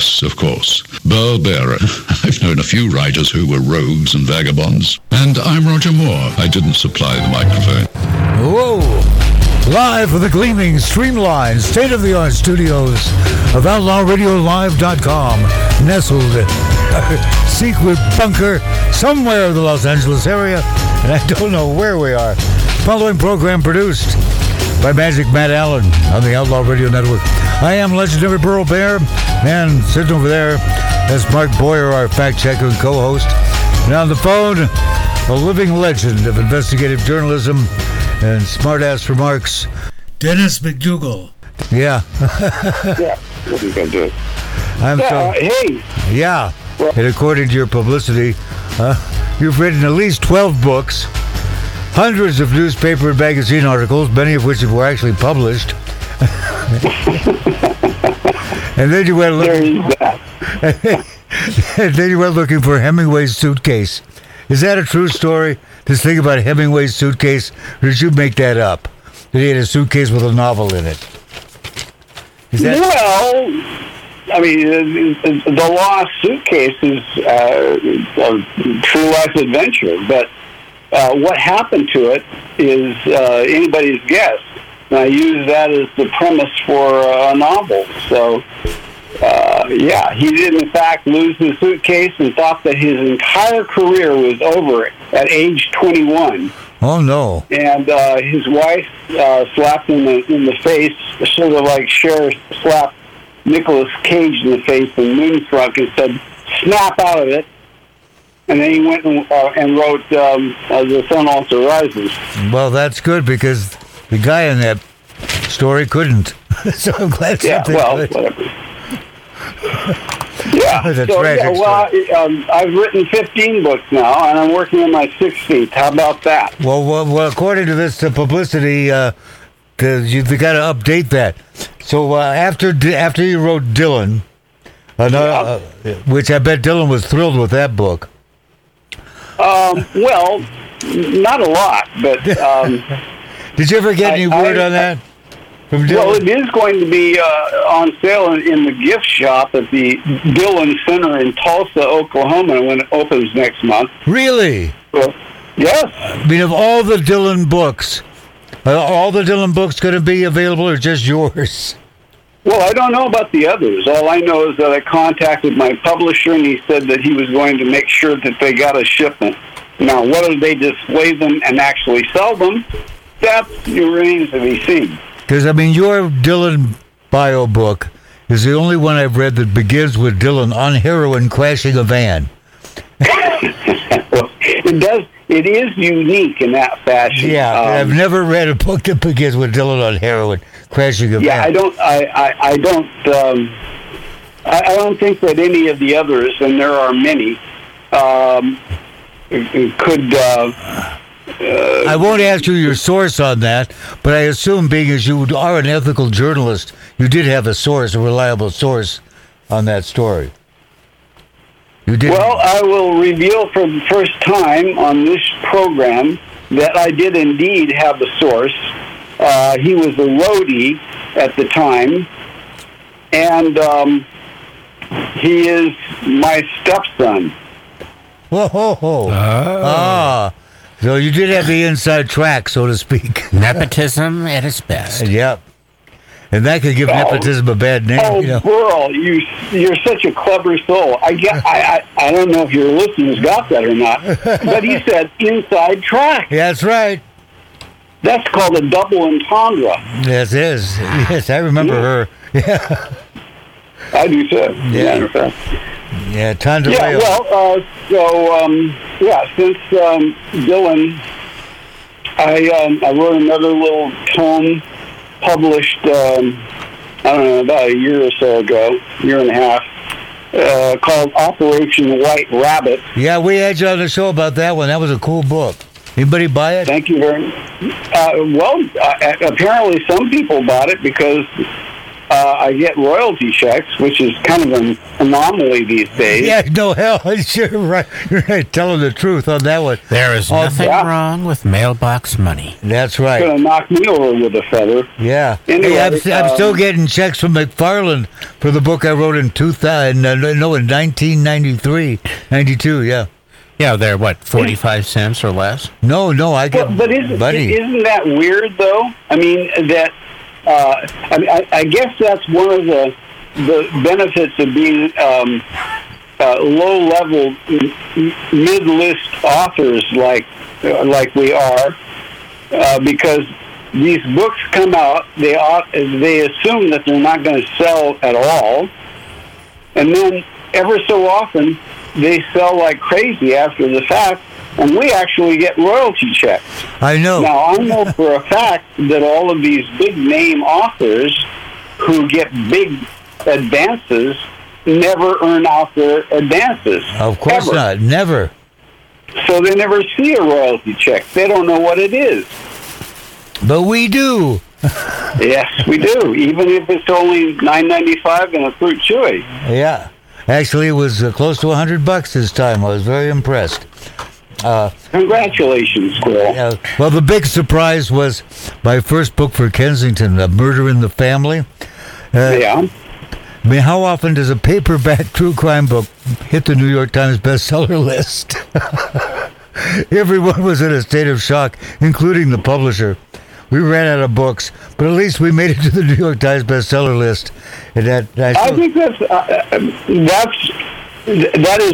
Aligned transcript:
Yes, 0.00 0.22
of 0.22 0.34
course. 0.34 0.82
Burl 1.04 1.38
Barer. 1.38 1.76
I've 2.24 2.42
known 2.42 2.58
a 2.58 2.62
few 2.62 2.88
writers 2.88 3.30
who 3.30 3.46
were 3.46 3.60
rogues 3.60 4.14
and 4.14 4.24
vagabonds. 4.24 4.98
And 5.10 5.36
I'm 5.36 5.66
Roger 5.66 5.92
Moore. 5.92 6.32
I 6.38 6.48
didn't 6.48 6.72
supply 6.72 7.16
the 7.16 7.28
microphone. 7.28 7.84
Whoa! 8.50 8.78
Live 9.70 10.08
from 10.08 10.22
the 10.22 10.30
gleaming, 10.30 10.78
streamlined, 10.78 11.60
state-of-the-art 11.60 12.32
studios 12.32 12.96
of 13.54 13.64
OutlawRadioLive.com, 13.64 15.42
nestled 15.86 16.22
in 16.22 16.46
a 16.48 17.46
secret 17.46 17.98
bunker 18.16 18.60
somewhere 18.94 19.48
in 19.48 19.54
the 19.54 19.60
Los 19.60 19.84
Angeles 19.84 20.26
area, 20.26 20.62
and 21.04 21.12
I 21.12 21.22
don't 21.26 21.52
know 21.52 21.68
where 21.68 21.98
we 21.98 22.14
are. 22.14 22.34
Following 22.86 23.18
program 23.18 23.62
produced 23.62 24.16
by 24.82 24.92
Magic 24.94 25.26
Matt 25.32 25.50
Allen 25.50 25.84
on 26.12 26.22
the 26.22 26.34
Outlaw 26.34 26.60
Radio 26.60 26.88
Network. 26.88 27.20
I 27.62 27.74
am 27.74 27.92
legendary 27.92 28.38
Burl 28.38 28.64
Barer, 28.64 28.98
and 29.44 29.82
sitting 29.84 30.14
over 30.14 30.28
there, 30.28 30.56
that's 31.08 31.30
Mark 31.32 31.50
Boyer, 31.58 31.92
our 31.92 32.08
fact 32.08 32.38
checker 32.38 32.66
and 32.66 32.74
co-host. 32.76 33.26
And 33.84 33.94
on 33.94 34.08
the 34.08 34.16
phone, 34.16 34.56
a 35.28 35.34
living 35.34 35.74
legend 35.74 36.26
of 36.26 36.38
investigative 36.38 37.00
journalism 37.00 37.58
and 38.22 38.40
smartass 38.42 39.08
remarks, 39.08 39.66
Dennis 40.18 40.60
McDougal. 40.60 41.30
Yeah, 41.70 42.00
Yeah, 42.98 43.18
what 43.48 43.62
are 43.62 43.66
you 43.66 43.74
gonna 43.74 43.90
do? 43.90 44.10
I'm 44.78 44.98
Yeah, 44.98 45.04
uh, 45.04 45.34
so. 45.34 45.40
hey, 45.40 45.82
Yeah, 46.10 46.52
Well, 46.78 46.92
and 46.96 47.06
according 47.06 47.48
to 47.50 47.54
your 47.54 47.66
publicity, 47.66 48.34
uh, 48.78 48.96
you've 49.38 49.60
written 49.60 49.84
at 49.84 49.92
least 49.92 50.22
12 50.22 50.62
books, 50.62 51.04
hundreds 51.92 52.40
of 52.40 52.52
newspaper 52.52 53.10
and 53.10 53.18
magazine 53.18 53.64
articles, 53.64 54.10
many 54.10 54.34
of 54.34 54.44
which 54.44 54.62
were 54.62 54.84
actually 54.84 55.12
published. 55.12 55.74
and 58.76 58.92
then 58.92 59.06
you 59.06 59.16
went 59.16 59.34
looking, 59.36 59.82
and 61.78 61.94
then 61.94 62.10
you 62.10 62.18
went 62.18 62.34
looking 62.34 62.60
for 62.60 62.78
Hemingway's 62.80 63.36
suitcase. 63.36 64.02
Is 64.48 64.60
that 64.62 64.78
a 64.78 64.84
true 64.84 65.08
story? 65.08 65.58
This 65.84 66.02
thing 66.02 66.18
about 66.18 66.40
Hemingway's 66.40 66.94
suitcase, 66.94 67.52
or 67.82 67.88
did 67.88 68.00
you 68.00 68.10
make 68.10 68.34
that 68.36 68.56
up? 68.56 68.88
That 69.32 69.38
he 69.38 69.48
had 69.48 69.56
a 69.56 69.66
suitcase 69.66 70.10
with 70.10 70.22
a 70.22 70.32
novel 70.32 70.74
in 70.74 70.86
it. 70.86 71.08
Is 72.52 72.62
that 72.62 72.80
Well, 72.80 73.46
I 74.32 74.40
mean, 74.40 74.66
the, 74.66 75.42
the 75.44 75.72
lost 75.72 76.10
suitcase 76.20 76.76
is 76.82 77.00
uh, 77.24 77.78
a 78.16 78.80
true 78.82 79.10
life 79.10 79.34
adventure, 79.36 79.96
but 80.06 80.28
uh, 80.92 81.14
what 81.16 81.36
happened 81.38 81.88
to 81.92 82.10
it 82.10 82.24
is 82.58 82.96
uh, 83.06 83.44
anybody's 83.48 84.00
guess. 84.06 84.40
And 84.90 84.98
I 84.98 85.04
use 85.06 85.46
that 85.46 85.70
as 85.70 85.88
the 85.96 86.08
premise 86.16 86.50
for 86.66 87.00
a 87.00 87.34
novel. 87.34 87.86
So, 88.08 88.42
uh, 89.22 89.66
yeah, 89.68 90.12
he 90.14 90.30
did 90.32 90.54
in 90.54 90.70
fact 90.70 91.06
lose 91.06 91.36
his 91.36 91.58
suitcase 91.58 92.12
and 92.18 92.34
thought 92.34 92.64
that 92.64 92.76
his 92.76 92.98
entire 93.08 93.64
career 93.64 94.16
was 94.16 94.40
over 94.42 94.86
at 95.12 95.30
age 95.30 95.70
21 95.72 96.52
Oh 96.82 97.00
no! 97.00 97.44
and 97.50 97.90
uh, 97.90 98.16
his 98.22 98.48
wife 98.48 98.88
uh, 99.10 99.44
slapped 99.54 99.90
him 99.90 99.98
in 99.98 100.04
the, 100.06 100.34
in 100.34 100.44
the 100.46 100.56
face, 100.62 100.96
sort 101.34 101.52
of 101.52 101.62
like 101.62 101.88
Cher 101.90 102.32
slapped 102.62 102.94
Nicolas 103.44 103.92
Cage 104.02 104.40
in 104.42 104.50
the 104.52 104.62
face 104.62 104.90
in 104.96 105.14
Moonstruck 105.16 105.76
and 105.76 105.92
said, 105.94 106.20
"Snap 106.62 106.98
out 107.00 107.20
of 107.20 107.28
it." 107.28 107.44
And 108.50 108.60
then 108.60 108.70
he 108.72 108.80
went 108.80 109.04
and, 109.04 109.30
uh, 109.30 109.52
and 109.56 109.76
wrote 109.78 110.12
um, 110.12 110.56
uh, 110.68 110.82
"The 110.84 111.06
Sun 111.08 111.28
Also 111.28 111.66
Rises." 111.66 112.10
Well, 112.52 112.70
that's 112.70 113.00
good 113.00 113.24
because 113.24 113.76
the 114.10 114.18
guy 114.18 114.42
in 114.42 114.58
that 114.60 114.78
story 115.48 115.86
couldn't. 115.86 116.34
so 116.74 116.92
I'm 116.98 117.10
glad 117.10 117.42
Yeah, 117.44 117.62
something 117.62 117.74
well, 117.76 117.96
good. 117.96 118.10
whatever. 118.12 118.42
yeah, 120.52 120.82
The 120.92 121.06
so, 121.06 121.20
tragic 121.22 121.44
yeah, 121.44 121.50
well, 121.50 121.88
I, 121.92 122.24
um, 122.24 122.44
I've 122.52 122.74
written 122.74 123.06
15 123.06 123.62
books 123.62 123.84
now, 123.92 124.28
and 124.28 124.38
I'm 124.38 124.52
working 124.52 124.80
on 124.82 124.90
my 124.92 125.06
16th. 125.06 125.70
How 125.70 125.92
about 125.92 126.22
that? 126.24 126.58
Well, 126.60 126.84
well, 126.84 127.06
well, 127.06 127.30
according 127.30 127.66
to 127.66 127.74
this 127.74 128.02
uh, 128.02 128.10
publicity, 128.10 128.90
uh, 128.90 129.12
you 129.80 130.22
have 130.24 130.38
got 130.38 130.52
to 130.54 130.58
update 130.74 131.08
that. 131.10 131.36
So 131.80 132.14
uh, 132.14 132.20
after 132.20 132.74
after 132.94 133.22
you 133.24 133.40
wrote 133.40 133.62
Dylan, 133.74 134.22
another, 134.98 135.62
uh, 135.84 135.94
which 136.06 136.30
I 136.30 136.38
bet 136.38 136.62
Dylan 136.62 136.88
was 136.90 137.06
thrilled 137.06 137.38
with 137.38 137.50
that 137.52 137.76
book. 137.76 138.08
Um, 139.40 139.86
well, 139.94 140.38
not 141.22 141.40
a 141.40 141.48
lot, 141.50 141.88
but 142.02 142.38
um, 142.38 142.82
Did 143.56 143.70
you 143.70 143.78
ever 143.78 143.94
get 143.94 144.12
I- 144.12 144.14
any 144.16 144.26
word 144.28 144.58
I- 144.58 144.66
on 144.66 144.72
that 144.72 144.98
from 145.68 145.86
Well, 145.86 146.14
it 146.14 146.28
is 146.28 146.48
going 146.50 146.80
to 146.80 146.90
be 146.90 147.18
uh, 147.18 147.22
on 147.24 147.96
sale 148.02 148.32
in, 148.32 148.40
in 148.42 148.64
the 148.64 148.72
gift 148.72 149.06
shop 149.06 149.54
at 149.54 149.70
the 149.70 149.96
Dylan 149.98 150.74
Center 150.88 151.18
in 151.18 151.32
Tulsa, 151.34 151.86
Oklahoma, 151.86 152.60
when 152.60 152.80
it 152.80 152.88
opens 152.92 153.32
next 153.34 153.62
month. 153.62 153.90
really? 154.06 154.72
Well, 154.92 155.14
yes, 155.56 155.84
I 155.94 156.26
mean, 156.26 156.40
of 156.40 156.50
all 156.52 156.82
the 156.82 156.96
Dylan 156.96 157.48
books, 157.48 158.02
are 158.66 158.74
all 158.74 159.12
the 159.12 159.22
Dylan 159.22 159.54
books 159.54 159.78
going 159.78 159.94
to 159.94 160.00
be 160.00 160.24
available, 160.24 160.68
or 160.68 160.76
just 160.76 161.06
yours? 161.06 161.76
Well, 162.44 162.62
I 162.62 162.72
don't 162.72 162.92
know 162.92 163.06
about 163.06 163.30
the 163.32 163.46
others. 163.46 163.86
All 163.86 164.08
I 164.08 164.18
know 164.18 164.50
is 164.50 164.56
that 164.56 164.72
I 164.72 164.80
contacted 164.80 165.56
my 165.56 165.74
publisher, 165.84 166.32
and 166.32 166.44
he 166.44 166.60
said 166.66 166.84
that 166.88 167.00
he 167.00 167.12
was 167.12 167.30
going 167.30 167.58
to 167.58 167.64
make 167.64 167.88
sure 167.88 168.16
that 168.16 168.38
they 168.40 168.54
got 168.54 168.76
a 168.76 168.84
shipment. 168.84 169.36
Now, 169.78 170.02
whether 170.04 170.38
they 170.38 170.54
display 170.54 171.14
them 171.14 171.40
and 171.44 171.58
actually 171.58 172.06
sell 172.12 172.36
them, 172.36 172.64
that 173.20 173.48
remains 173.66 174.30
to 174.30 174.40
be 174.40 174.62
seen. 174.64 174.98
Because 175.20 175.46
I 175.46 175.52
mean, 175.52 175.74
your 175.74 176.10
Dylan 176.10 176.74
bio 177.10 177.46
book 177.46 177.88
is 178.28 178.44
the 178.44 178.54
only 178.54 178.76
one 178.76 178.96
I've 178.96 179.16
read 179.16 179.36
that 179.36 179.52
begins 179.52 179.98
with 179.98 180.20
Dylan 180.20 180.54
on 180.54 180.74
heroin 180.74 181.28
crashing 181.28 181.76
a 181.76 181.82
van. 181.82 182.28
well, 183.00 184.30
it 184.40 184.80
does. 184.80 185.04
It 185.30 185.46
is 185.46 185.76
unique 185.76 186.40
in 186.40 186.52
that 186.52 186.84
fashion. 186.84 187.30
Yeah, 187.30 187.60
Um, 187.60 187.68
I've 187.68 187.88
never 187.94 188.24
read 188.24 188.48
a 188.48 188.54
book 188.56 188.82
that 188.82 189.00
begins 189.00 189.36
with 189.36 189.54
Dylan 189.54 189.86
on 189.86 189.96
heroin 189.96 190.40
crashing 190.70 191.14
a 191.14 191.20
Yeah, 191.20 191.42
I 191.42 191.50
don't. 191.52 191.78
I, 191.78 192.04
I, 192.06 192.34
I 192.40 192.56
don't. 192.56 193.08
Um, 193.08 193.54
I, 194.44 194.62
I 194.66 194.76
don't 194.76 194.98
think 194.98 195.20
that 195.20 195.38
any 195.38 195.68
of 195.68 195.78
the 195.78 195.94
others, 195.96 196.34
and 196.40 196.58
there 196.58 196.72
are 196.72 196.92
many, 196.92 197.38
um, 197.92 198.58
could. 199.28 200.14
Uh, 200.14 200.96
I 201.86 201.96
won't 201.96 202.20
ask 202.22 202.46
you 202.46 202.54
your 202.54 202.74
source 202.74 203.20
on 203.20 203.38
that, 203.40 203.72
but 204.02 204.14
I 204.14 204.22
assume, 204.22 204.68
being 204.68 204.90
as 204.90 205.06
you 205.06 205.26
are 205.36 205.58
an 205.58 205.66
ethical 205.66 206.10
journalist, 206.10 206.72
you 206.98 207.08
did 207.08 207.26
have 207.26 207.46
a 207.46 207.54
source, 207.54 207.94
a 207.94 208.00
reliable 208.00 208.50
source 208.50 209.00
on 209.48 209.64
that 209.66 209.84
story. 209.84 210.32
You 211.90 211.96
did. 211.96 212.10
well, 212.12 212.38
I 212.38 212.62
will 212.62 213.00
reveal 213.00 213.48
for 213.48 213.66
the 213.66 213.80
first 213.90 214.12
time 214.20 214.78
on 214.78 215.04
this 215.04 215.20
program 215.42 216.20
that 216.50 216.76
I 216.76 216.92
did 216.92 217.16
indeed 217.16 217.72
have 217.72 218.00
a 218.00 218.06
source. 218.20 218.54
Uh, 219.18 219.58
he 219.58 219.74
was 219.74 219.88
a 219.98 220.06
roadie 220.06 220.78
at 221.16 221.34
the 221.34 221.46
time, 221.48 222.06
and 223.12 223.58
um, 223.58 224.06
he 225.18 225.48
is 225.48 225.76
my 226.06 226.48
stepson. 226.62 227.30
whoa, 228.28 228.46
whoa, 228.48 228.76
whoa. 228.76 229.08
Ah, 229.10 230.32
so 230.80 230.94
you 230.94 231.10
did 231.10 231.28
have 231.30 231.48
the 231.48 231.64
inside 231.64 232.08
track, 232.08 232.48
so 232.48 232.68
to 232.68 232.78
speak. 232.78 233.32
Nepotism 233.32 234.28
at 234.28 234.44
its 234.44 234.60
best. 234.60 235.08
Yep. 235.08 235.42
And 236.32 236.46
that 236.46 236.62
could 236.62 236.76
give 236.76 236.88
Oh. 236.88 236.94
nepotism 236.94 237.48
a 237.48 237.54
bad 237.56 237.86
name. 237.86 238.00
Oh, 238.02 238.20
you 238.20 238.28
know. 238.28 238.40
Burl, 238.40 238.94
you 238.94 239.20
you're 239.50 239.74
such 239.84 240.04
a 240.04 240.12
clever 240.12 240.56
soul. 240.58 240.96
I 241.02 241.12
get. 241.14 241.34
I, 241.46 241.82
I 241.98 242.06
I 242.08 242.12
don't 242.12 242.30
know 242.30 242.42
if 242.42 242.52
your 242.52 242.68
listeners 242.70 243.18
got 243.20 243.48
that 243.48 243.64
or 243.64 243.74
not, 243.74 244.02
but 244.24 244.62
he 244.62 244.80
said 244.86 245.10
inside 245.18 245.82
track. 245.82 246.30
Yeah, 246.30 246.48
that's 246.48 246.62
right. 246.62 247.02
That's 248.02 248.26
called 248.28 248.56
a 248.56 248.68
double 248.70 249.02
entendre. 249.02 249.74
Yes, 250.06 250.32
it 250.32 250.42
is. 250.42 250.78
Yes, 250.78 251.28
I 251.30 251.38
remember 251.38 251.74
her. 251.74 252.08
Yeah, 252.32 252.94
I 253.92 254.06
do 254.06 254.28
too. 254.28 254.36
Yeah. 254.70 254.84
Matter 254.84 255.04
of 255.06 255.10
fact. 255.10 255.36
yeah, 256.10 256.32
Yeah. 256.44 256.96
Well, 256.98 257.26
uh, 257.58 257.64
so 257.88 258.44
um, 258.44 258.76
yeah, 259.00 259.36
since 259.36 259.56
um, 259.72 260.14
Dylan, 260.46 260.96
I 262.16 262.48
um, 262.64 262.80
I 262.84 262.92
wrote 262.92 263.20
another 263.20 263.48
little 263.48 263.90
tome 264.14 264.62
published. 265.20 265.78
Um, 265.86 266.38
I 267.02 267.02
don't 267.16 267.24
know 267.24 267.40
about 267.40 267.70
a 267.70 267.76
year 267.76 268.02
or 268.06 268.10
so 268.12 268.38
ago, 268.40 268.78
year 269.02 269.20
and 269.20 269.30
a 269.30 269.34
half, 269.34 269.62
uh, 270.34 270.76
called 270.82 271.12
Operation 271.14 271.98
White 271.98 272.30
Rabbit. 272.30 272.80
yeah, 272.96 273.18
we 273.18 273.36
had 273.36 273.58
you 273.58 273.68
on 273.68 273.78
the 273.78 273.88
show 273.88 274.08
about 274.10 274.34
that 274.34 274.54
one. 274.56 274.68
That 274.68 274.80
was 274.80 274.90
a 274.90 274.98
cool 274.98 275.22
book. 275.22 275.56
Anybody 275.96 276.26
buy 276.28 276.54
it? 276.58 276.66
Thank 276.66 276.88
you 276.88 276.98
very 276.98 277.26
much. 277.26 277.34
Uh, 277.92 278.12
well, 278.16 278.62
uh, 278.80 279.12
apparently 279.22 279.84
some 279.88 280.08
people 280.08 280.42
bought 280.44 280.68
it 280.70 280.82
because 280.82 281.24
uh, 282.10 282.34
I 282.40 282.52
get 282.52 282.76
royalty 282.76 283.30
checks, 283.30 283.78
which 283.78 284.00
is 284.00 284.12
kind 284.24 284.42
of 284.42 284.52
an 284.60 284.76
anomaly 284.98 285.64
these 285.64 285.88
days. 285.90 286.26
Yeah, 286.26 286.42
no 286.50 286.72
hell. 286.72 287.00
You're 287.34 287.48
right. 287.58 287.86
You're 288.10 288.22
right. 288.28 288.52
Telling 288.52 288.80
the 288.80 288.90
truth 288.90 289.28
on 289.28 289.44
that 289.44 289.58
one. 289.60 289.78
There 289.88 290.14
is 290.16 290.30
Oh, 290.30 290.42
nothing 290.42 290.66
yeah. 290.66 290.86
wrong 290.86 291.24
with 291.24 291.44
mailbox 291.44 292.18
money. 292.18 292.56
That's 292.62 292.94
It's 292.94 293.00
right. 293.00 293.20
going 293.20 293.36
to 293.36 293.42
knock 293.42 293.70
me 293.70 293.86
over 293.86 294.12
with 294.12 294.34
a 294.34 294.42
feather. 294.50 294.88
Yeah. 294.98 295.38
Anyway, 295.46 295.70
hey, 295.74 295.86
I'm, 295.86 295.98
st- 295.98 296.14
I'm 296.14 296.34
still 296.34 296.50
um, 296.50 296.56
getting 296.56 296.86
checks 296.88 297.20
from 297.20 297.34
McFarland 297.34 298.08
for 298.40 298.50
the 298.50 298.60
book 298.60 298.84
I 298.84 298.92
wrote 298.92 299.14
in 299.16 299.30
2000. 299.30 300.04
Uh, 300.04 300.14
no, 300.16 300.54
in 300.54 300.66
1993, 300.66 301.98
92. 302.30 302.82
Yeah. 302.82 303.06
Yeah, 303.58 303.76
they're 303.76 303.98
what, 303.98 304.24
45 304.24 304.86
cents 304.86 305.22
or 305.22 305.30
less? 305.32 305.70
No, 305.82 306.12
no, 306.12 306.32
I 306.32 306.48
get 306.48 306.68
But, 306.68 306.78
but 306.78 306.92
isn't, 306.92 307.18
buddy. 307.18 307.52
isn't 307.52 307.82
that 307.84 308.06
weird, 308.06 308.56
though? 308.56 308.90
I 309.10 309.16
mean, 309.16 309.50
that 309.68 309.92
uh, 310.46 310.86
I, 311.10 311.18
mean, 311.18 311.28
I, 311.28 311.46
I 311.52 311.64
guess 311.64 311.94
that's 311.98 312.26
one 312.28 312.50
of 312.50 312.64
the 312.66 312.94
the 313.36 313.68
benefits 313.84 314.36
of 314.40 314.52
being 314.52 314.92
um, 314.98 315.40
uh, 316.18 316.36
low-level, 316.40 317.36
m- 317.48 317.72
m- 317.96 318.14
mid-list 318.32 319.08
authors 319.24 319.84
like 319.92 320.26
like 320.62 321.14
we 321.14 321.32
are, 321.32 321.76
uh, 322.50 322.80
because 322.80 323.24
these 323.72 324.02
books 324.14 324.38
come 324.50 324.74
out, 324.74 325.06
they 325.16 325.34
they 325.72 326.26
assume 326.26 326.70
that 326.70 326.82
they're 326.84 327.00
not 327.00 327.22
going 327.22 327.40
to 327.40 327.48
sell 327.56 327.96
at 328.02 328.16
all, 328.16 328.68
and 329.76 329.94
then 329.94 330.24
ever 330.52 330.78
so 330.88 331.06
often 331.06 331.56
they 331.94 332.24
sell 332.32 332.58
like 332.58 332.80
crazy 332.80 333.36
after 333.36 333.68
the 333.68 333.82
fact, 333.82 334.20
and 334.60 334.76
we 334.76 334.92
actually 334.92 335.38
get 335.38 335.56
royalty 335.56 336.12
checks. 336.12 336.44
I 336.80 336.98
know. 336.98 337.22
Now, 337.22 337.46
I 337.46 337.56
know 337.56 337.90
for 337.92 338.14
a 338.14 338.20
fact 338.20 338.64
that 338.76 339.02
all 339.02 339.30
of 339.30 339.40
these 339.42 339.66
big 339.78 339.96
name 339.96 340.42
authors 340.42 341.24
who 341.78 342.06
get 342.08 342.30
big 342.50 342.78
advances 343.26 344.16
never 344.66 345.16
earn 345.22 345.46
out 345.46 345.74
their 345.74 346.00
advances. 346.10 346.84
Of 346.98 347.18
course 347.18 347.46
ever. 347.46 347.54
not. 347.54 347.80
Never. 347.80 348.30
So 349.26 349.40
they 349.40 349.54
never 349.54 349.82
see 349.96 350.14
a 350.14 350.22
royalty 350.22 350.74
check. 350.74 351.04
They 351.14 351.26
don't 351.26 351.46
know 351.46 351.58
what 351.58 351.78
it 351.78 351.94
is. 351.94 352.26
But 353.46 353.62
we 353.62 353.88
do. 353.88 354.40
yes, 354.62 355.66
we 355.66 355.78
do. 355.78 356.14
Even 356.14 356.48
if 356.50 356.68
it's 356.68 356.88
only 356.90 357.32
nine 357.36 357.66
ninety 357.66 357.98
five 358.00 358.34
and 358.34 358.44
a 358.44 358.52
fruit 358.52 358.78
chewy. 358.80 359.20
Yeah. 359.48 359.88
Actually, 360.28 360.68
it 360.68 360.72
was 360.72 361.02
uh, 361.02 361.10
close 361.10 361.40
to 361.40 361.50
a 361.50 361.54
hundred 361.54 361.84
bucks 361.84 362.12
this 362.12 362.30
time. 362.30 362.62
I 362.64 362.68
was 362.68 362.82
very 362.82 363.08
impressed. 363.08 363.66
Congratulations, 364.90 365.96
Squirrel. 365.96 366.34
Uh, 366.38 366.56
well, 366.78 366.90
the 366.90 367.02
big 367.02 367.26
surprise 367.26 367.90
was 367.90 368.22
my 368.62 368.80
first 368.80 369.16
book 369.16 369.32
for 369.32 369.50
Kensington, 369.50 370.18
"A 370.18 370.28
Murder 370.28 370.68
in 370.68 370.80
the 370.80 370.88
Family." 370.88 371.40
Uh, 372.12 372.36
yeah. 372.38 372.66
I 373.42 373.48
mean, 373.48 373.60
how 373.60 373.82
often 373.82 374.14
does 374.14 374.28
a 374.30 374.36
paperback 374.36 375.12
true 375.12 375.32
crime 375.32 375.66
book 375.66 375.86
hit 376.28 376.44
the 376.44 376.54
New 376.54 376.66
York 376.68 376.92
Times 376.92 377.18
bestseller 377.18 377.82
list? 377.84 378.34
Everyone 379.90 380.42
was 380.42 380.60
in 380.60 380.72
a 380.72 380.82
state 380.82 381.06
of 381.06 381.20
shock, 381.22 381.58
including 381.80 382.30
the 382.30 382.38
publisher. 382.38 382.96
We 383.50 383.58
ran 383.58 383.86
out 383.88 384.00
of 384.04 384.14
books, 384.14 384.52
but 384.76 384.86
at 384.86 384.92
least 384.92 385.18
we 385.18 385.32
made 385.32 385.50
it 385.50 385.60
to 385.62 385.70
the 385.70 385.82
New 385.82 385.94
York 385.94 386.20
Times 386.20 386.44
bestseller 386.44 386.96
list. 386.96 387.32
And 387.74 387.86
that, 387.86 388.06
I 388.16 388.30
I 388.30 388.54
think 388.54 388.74
that's 388.74 389.00
uh, 389.02 389.58
uh, 391.06 391.38
that's 391.38 391.64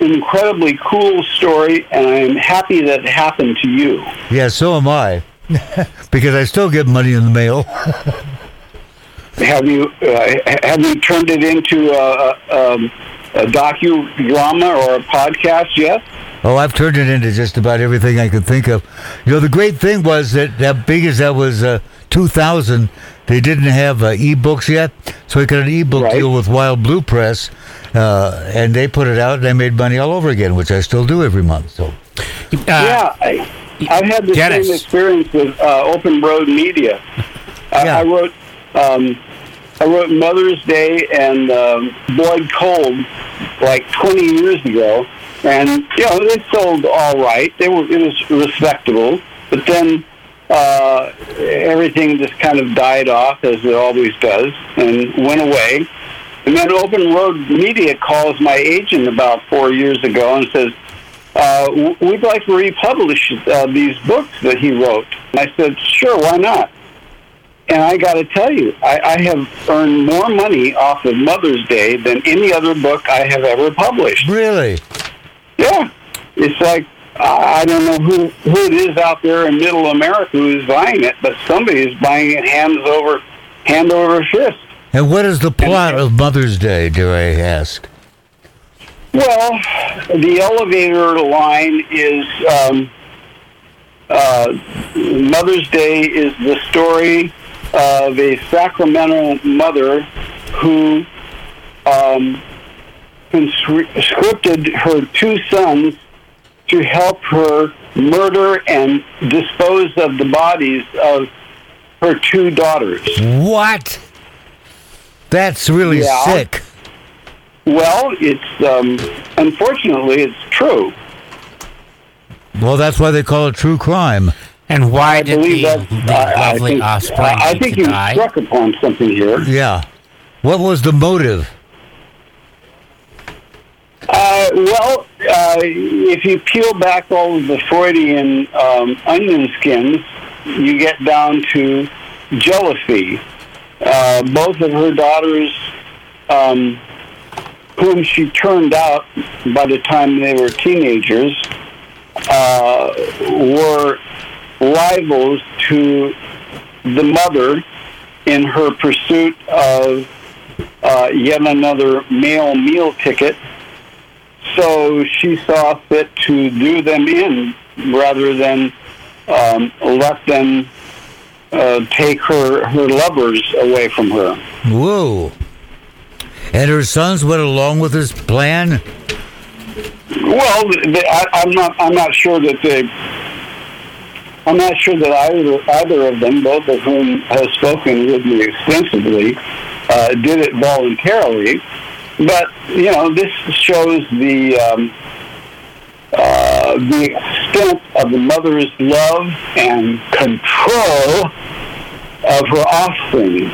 an 0.00 0.12
incredibly 0.12 0.78
cool 0.82 1.22
story, 1.22 1.86
and 1.90 2.06
I'm 2.06 2.36
happy 2.36 2.80
that 2.82 3.00
it 3.00 3.08
happened 3.08 3.56
to 3.62 3.68
you. 3.68 4.04
yeah, 4.30 4.48
so 4.48 4.74
am 4.76 4.86
I, 4.88 5.22
because 6.10 6.34
I 6.34 6.44
still 6.44 6.70
get 6.70 6.86
money 6.86 7.12
in 7.14 7.24
the 7.24 7.30
mail. 7.30 7.62
Have 9.36 9.66
you 9.66 9.86
uh, 10.00 10.32
have 10.62 10.80
you 10.80 11.00
turned 11.00 11.28
it 11.28 11.42
into 11.42 11.90
a, 11.90 12.36
a, 12.50 12.72
um, 12.72 12.84
a 13.34 13.44
docudrama 13.46 14.76
or 14.86 14.94
a 14.94 15.00
podcast 15.00 15.76
yet? 15.76 16.00
Oh, 16.44 16.56
I've 16.56 16.72
turned 16.72 16.96
it 16.96 17.08
into 17.08 17.32
just 17.32 17.56
about 17.56 17.80
everything 17.80 18.20
I 18.20 18.28
could 18.28 18.44
think 18.46 18.68
of. 18.68 18.84
You 19.26 19.32
know, 19.32 19.40
the 19.40 19.48
great 19.48 19.74
thing 19.76 20.04
was 20.04 20.30
that 20.32 20.56
that 20.58 20.86
big 20.86 21.04
as 21.04 21.18
that 21.18 21.34
was 21.34 21.64
uh, 21.64 21.80
2000, 22.10 22.88
they 23.26 23.40
didn't 23.40 23.64
have 23.64 24.02
uh, 24.02 24.12
e-books 24.12 24.68
yet, 24.68 24.90
so 25.26 25.40
I 25.40 25.44
got 25.46 25.62
an 25.62 25.68
e-book 25.68 26.04
Right. 26.04 26.14
deal 26.14 26.32
with 26.32 26.46
Wild 26.48 26.82
Blue 26.82 27.00
Press, 27.00 27.50
uh, 27.94 28.50
and 28.54 28.74
they 28.74 28.86
put 28.88 29.06
it 29.06 29.18
out, 29.18 29.38
and 29.38 29.48
I 29.48 29.52
made 29.52 29.74
money 29.74 29.98
all 29.98 30.12
over 30.12 30.28
again, 30.28 30.54
which 30.54 30.70
I 30.70 30.80
still 30.80 31.04
do 31.06 31.22
every 31.24 31.42
month. 31.42 31.70
So, 31.70 31.86
Uh, 31.86 32.58
yeah, 32.66 33.16
I, 33.20 33.48
I've 33.90 34.04
had 34.04 34.26
the 34.26 34.34
Dennis. 34.34 34.66
same 34.66 34.74
experience 34.76 35.32
with 35.32 35.58
uh, 35.60 35.82
Open 35.84 36.20
Road 36.20 36.48
Media. 36.48 37.00
I, 37.72 37.84
Yeah. 37.84 37.98
I 37.98 38.02
wrote 38.04 38.32
um, 38.74 39.18
I 39.80 39.84
wrote 39.86 40.10
Mother's 40.10 40.62
Day 40.64 41.06
and 41.12 41.50
um, 41.50 41.94
Blood 42.16 42.52
Cold 42.52 43.04
like 43.60 43.90
20 43.92 44.22
years 44.22 44.64
ago, 44.64 45.04
and 45.42 45.68
you 45.96 46.04
know 46.06 46.18
they 46.28 46.44
sold 46.52 46.84
all 46.86 47.16
right. 47.18 47.52
They 47.58 47.68
were 47.68 47.84
it 47.90 48.00
was 48.00 48.30
respectable, 48.30 49.20
but 49.50 49.66
then 49.66 50.04
uh, 50.50 51.12
everything 51.38 52.18
just 52.18 52.38
kind 52.38 52.58
of 52.58 52.74
died 52.74 53.08
off 53.08 53.42
as 53.44 53.64
it 53.64 53.74
always 53.74 54.14
does 54.20 54.52
and 54.76 55.14
went 55.26 55.40
away. 55.40 55.86
And 56.46 56.56
then 56.56 56.70
Open 56.72 57.14
Road 57.14 57.36
Media 57.48 57.96
calls 57.96 58.38
my 58.40 58.56
agent 58.56 59.08
about 59.08 59.42
four 59.48 59.72
years 59.72 60.02
ago 60.04 60.36
and 60.36 60.46
says, 60.52 60.72
uh, 61.34 61.94
we'd 62.00 62.22
like 62.22 62.44
to 62.44 62.56
republish 62.56 63.32
uh, 63.48 63.66
these 63.66 63.98
books 64.00 64.30
that 64.42 64.58
he 64.58 64.70
wrote. 64.70 65.06
And 65.32 65.40
I 65.40 65.56
said, 65.56 65.78
sure, 65.78 66.16
why 66.18 66.36
not? 66.36 66.70
And 67.68 67.82
I 67.82 67.96
got 67.96 68.14
to 68.14 68.24
tell 68.24 68.52
you, 68.52 68.74
I, 68.82 69.00
I 69.00 69.22
have 69.22 69.68
earned 69.68 70.06
more 70.06 70.28
money 70.28 70.74
off 70.74 71.04
of 71.06 71.16
Mother's 71.16 71.66
Day 71.66 71.96
than 71.96 72.20
any 72.26 72.52
other 72.52 72.74
book 72.74 73.08
I 73.08 73.26
have 73.26 73.42
ever 73.42 73.72
published. 73.72 74.28
really, 74.28 74.78
Yeah, 75.56 75.90
it's 76.36 76.60
like 76.60 76.86
I 77.16 77.64
don't 77.64 77.84
know 77.84 77.98
who 78.04 78.28
who 78.28 78.56
it 78.64 78.72
is 78.74 78.96
out 78.96 79.22
there 79.22 79.46
in 79.46 79.58
Middle 79.58 79.86
America 79.86 80.30
who 80.32 80.58
is 80.58 80.66
buying 80.66 81.04
it, 81.04 81.14
but 81.22 81.36
somebody 81.46 81.88
is 81.90 82.00
buying 82.00 82.32
it 82.32 82.46
hands 82.46 82.78
over 82.84 83.20
hand 83.64 83.92
over 83.92 84.24
fist. 84.24 84.58
and 84.92 85.10
what 85.10 85.24
is 85.24 85.38
the 85.38 85.50
plot 85.50 85.94
of 85.94 86.12
Mother's 86.12 86.58
Day? 86.58 86.88
Do 86.90 87.10
I 87.10 87.40
ask? 87.40 87.88
Well, 89.12 89.52
the 90.08 90.40
elevator 90.42 91.20
line 91.20 91.86
is 91.90 92.26
um, 92.50 92.90
uh, 94.10 94.52
Mother's 94.96 95.68
Day 95.70 96.00
is 96.02 96.36
the 96.38 96.58
story 96.68 97.32
of 97.72 98.18
a 98.18 98.36
Sacramento 98.50 99.38
mother 99.44 100.02
who 100.60 101.06
um, 101.86 102.42
conscri- 103.30 103.86
scripted 103.94 104.74
her 104.74 105.06
two 105.06 105.38
sons 105.44 105.94
to 106.68 106.82
help 106.82 107.20
her 107.24 107.72
murder 107.94 108.62
and 108.66 109.04
dispose 109.28 109.90
of 109.96 110.18
the 110.18 110.24
bodies 110.24 110.84
of 111.02 111.28
her 112.00 112.18
two 112.18 112.50
daughters. 112.50 113.00
What? 113.20 113.98
That's 115.30 115.68
really 115.70 116.00
Yeah. 116.00 116.24
sick. 116.24 116.62
Well, 117.66 118.14
it's 118.20 118.62
um, 118.64 118.98
unfortunately 119.38 120.22
it's 120.22 120.36
true. 120.50 120.92
Well, 122.60 122.76
that's 122.76 123.00
why 123.00 123.10
they 123.10 123.22
call 123.22 123.48
it 123.48 123.54
true 123.54 123.78
crime. 123.78 124.32
and 124.68 124.90
why 124.92 125.16
I 125.16 125.22
did 125.22 125.36
believe 125.40 125.62
the, 125.62 125.76
that's. 125.78 126.06
the 126.06 126.12
I, 126.14 126.32
I 126.32 126.52
lovely 126.52 126.70
think, 126.72 126.82
offspring 126.84 127.20
I 127.20 127.52
need 127.52 127.62
think 127.62 127.74
to 127.74 127.80
you 127.80 127.86
die? 127.86 128.12
struck 128.12 128.36
upon 128.36 128.74
something 128.80 129.08
here. 129.08 129.40
Yeah. 129.42 129.82
What 130.42 130.60
was 130.60 130.82
the 130.82 130.92
motive? 130.92 131.50
Uh, 134.16 134.48
well, 134.54 135.06
uh, 135.28 135.56
if 135.58 136.24
you 136.24 136.38
peel 136.38 136.72
back 136.74 137.10
all 137.10 137.36
of 137.36 137.48
the 137.48 137.58
Freudian 137.68 138.46
um, 138.54 138.96
onion 139.06 139.52
skins, 139.58 139.98
you 140.46 140.78
get 140.78 141.04
down 141.04 141.42
to 141.52 141.88
jealousy. 142.38 143.20
Uh, 143.80 144.22
both 144.22 144.60
of 144.60 144.70
her 144.70 144.92
daughters, 144.92 145.52
um, 146.28 146.76
whom 147.80 148.04
she 148.04 148.30
turned 148.30 148.72
out 148.72 149.04
by 149.52 149.66
the 149.66 149.78
time 149.78 150.20
they 150.20 150.34
were 150.34 150.48
teenagers, 150.48 151.36
uh, 152.28 152.94
were 153.32 153.98
rivals 154.60 155.42
to 155.68 156.14
the 156.84 157.02
mother 157.02 157.64
in 158.26 158.44
her 158.44 158.70
pursuit 158.74 159.36
of 159.48 160.08
uh, 160.84 161.10
yet 161.12 161.44
another 161.44 162.04
male 162.12 162.54
meal 162.54 162.92
ticket. 162.94 163.34
So 164.56 165.04
she 165.04 165.36
saw 165.36 165.74
fit 165.88 166.14
to 166.26 166.50
do 166.50 166.82
them 166.82 167.08
in 167.08 167.54
rather 167.92 168.34
than 168.34 168.72
um, 169.28 169.72
let 169.82 170.24
them 170.26 170.68
uh, 171.52 171.84
take 171.90 172.20
her 172.22 172.66
her 172.66 172.88
lovers 172.88 173.42
away 173.58 173.88
from 173.88 174.10
her. 174.10 174.34
Whoa. 174.66 175.32
And 176.52 176.70
her 176.70 176.84
sons 176.84 177.24
went 177.24 177.42
along 177.42 177.80
with 177.80 177.92
this 177.92 178.12
plan? 178.12 178.80
Well, 180.10 180.68
they, 180.86 181.04
I, 181.08 181.24
I'm 181.32 181.50
not. 181.50 181.74
I'm 181.78 181.94
not 181.94 182.14
sure 182.14 182.38
that 182.40 182.60
they. 182.62 182.82
I'm 184.46 184.58
not 184.58 184.76
sure 184.76 184.96
that 184.96 185.10
either 185.10 185.70
either 185.70 186.08
of 186.08 186.20
them, 186.20 186.42
both 186.42 186.68
of 186.68 186.80
whom 186.80 187.20
have 187.22 187.48
spoken 187.54 188.06
with 188.06 188.24
me 188.26 188.44
extensively, 188.44 189.36
uh, 189.36 189.94
uh, 189.94 190.08
did 190.14 190.40
it 190.40 190.54
voluntarily. 190.54 191.60
But 192.18 192.50
you 192.68 192.92
know, 192.92 193.12
this 193.12 193.32
shows 193.54 194.08
the 194.10 194.58
um, 194.58 194.92
uh, 196.12 196.78
the 196.78 197.16
extent 197.16 197.82
of 197.96 198.10
the 198.10 198.18
mother's 198.18 198.70
love 198.78 199.26
and 199.56 200.00
control 200.12 201.26
of 202.26 202.48
her 202.48 202.64
offspring. 202.70 203.48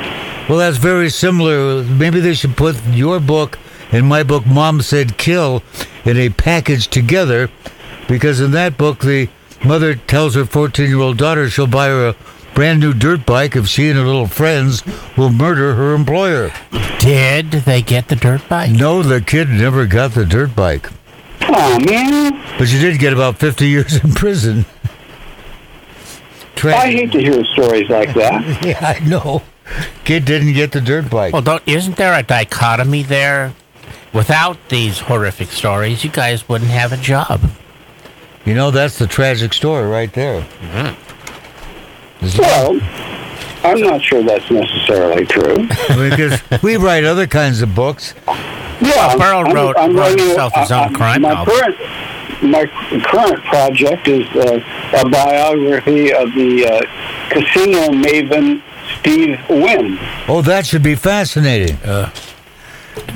Well, 0.49 0.59
that's 0.59 0.77
very 0.77 1.11
similar. 1.11 1.83
Maybe 1.85 2.21
they 2.21 2.35
should 2.35 2.57
put 2.57 2.77
your 2.87 3.21
book 3.21 3.59
and 3.93 4.07
my 4.07 4.23
book, 4.23 4.47
Mom 4.47 4.83
Said 4.83 5.17
Kill, 5.17 5.63
in 6.05 6.17
a 6.17 6.29
package 6.29 6.89
together, 6.89 7.51
because 8.07 8.41
in 8.41 8.53
that 8.53 8.79
book, 8.79 9.01
the 9.01 9.29
mother 9.65 9.95
tells 9.95 10.35
her 10.35 10.45
14 10.45 10.89
year 10.89 10.99
old 10.99 11.19
daughter 11.19 11.51
she'll 11.51 11.67
buy 11.67 11.89
her 11.89 12.09
a 12.09 12.17
brand 12.55 12.81
new 12.81 12.93
dirt 12.93 13.25
bike 13.27 13.57
if 13.57 13.67
she 13.67 13.89
and 13.89 13.99
her 13.99 14.05
little 14.05 14.27
friends 14.27 14.83
will 15.17 15.31
murder 15.31 15.75
her 15.75 15.95
employer. 15.95 16.53
Did 16.99 17.51
they 17.51 17.81
get 17.83 18.09
the 18.09 18.17
dirt 18.17 18.43
bike? 18.49 18.71
No, 18.73 19.03
the 19.03 19.21
kid 19.21 19.49
never 19.49 19.87
got 19.87 20.13
the 20.13 20.25
dirt 20.27 20.55
bike, 20.55 20.89
Oh 21.43 21.79
man, 21.81 22.33
but 22.59 22.69
she 22.69 22.79
did 22.79 22.99
get 22.99 23.13
about 23.13 23.39
50 23.39 23.67
years 23.67 24.03
in 24.05 24.13
prison. 24.13 24.67
Tra- 26.55 26.77
I 26.77 26.91
hate 26.93 27.13
to 27.13 27.21
hear 27.21 27.43
stories 27.47 27.89
like 27.89 28.13
that. 28.15 28.65
Yeah, 28.67 28.79
I 28.97 28.99
know. 29.01 29.43
Kid 30.05 30.25
didn't 30.25 30.53
get 30.53 30.73
the 30.73 30.81
dirt 30.81 31.09
bike. 31.09 31.33
Well, 31.33 31.43
don't, 31.43 31.63
isn't 31.67 31.97
there 31.97 32.13
a 32.19 32.23
dichotomy 32.23 33.03
there? 33.03 33.55
Without 34.13 34.59
these 34.69 34.99
horrific 34.99 35.49
stories, 35.53 36.03
you 36.05 36.11
guys 36.11 36.49
wouldn't 36.49 36.71
have 36.71 36.93
a 36.93 36.97
job. 36.97 37.41
You 38.45 38.55
know, 38.55 38.71
that's 38.73 38.99
the 38.99 39.07
tragic 39.07 39.53
story 39.55 39.89
right 39.89 40.13
there. 40.13 40.45
There's 40.61 40.75
a 40.75 40.83
lot- 40.83 40.97
Well, 42.39 42.79
I'm 43.63 43.81
not 43.81 44.03
sure 44.03 44.23
that's 44.23 44.51
necessarily 44.51 45.27
true. 45.27 45.67
because 45.89 46.41
we 46.63 46.77
write 46.77 47.05
other 47.05 47.27
kinds 47.27 47.63
of 47.63 47.75
books. 47.75 48.15
Yeah, 48.81 49.17
Burl 49.17 49.23
I'm- 49.47 49.53
wrote- 49.55 49.77
I'm 49.79 49.95
wrote 49.95 50.01
writing- 50.11 50.27
himself 50.27 50.55
his 50.55 50.71
own 50.73 50.79
I- 50.79 50.85
I- 50.87 50.93
crime 50.93 51.23
my 51.23 51.35
novel. 51.35 51.55
Current, 51.55 51.77
my 52.43 52.67
current 53.05 53.45
project 53.45 54.09
is 54.09 54.27
uh, 54.35 54.61
a 55.03 55.09
biography 55.11 56.13
of 56.13 56.33
the 56.35 56.67
uh, 56.67 57.31
casino 57.31 57.89
maven 57.91 58.63
Steve 58.99 59.39
Wynn. 59.51 59.99
Oh, 60.29 60.41
that 60.43 60.67
should 60.67 60.83
be 60.83 60.95
fascinating. 60.95 61.77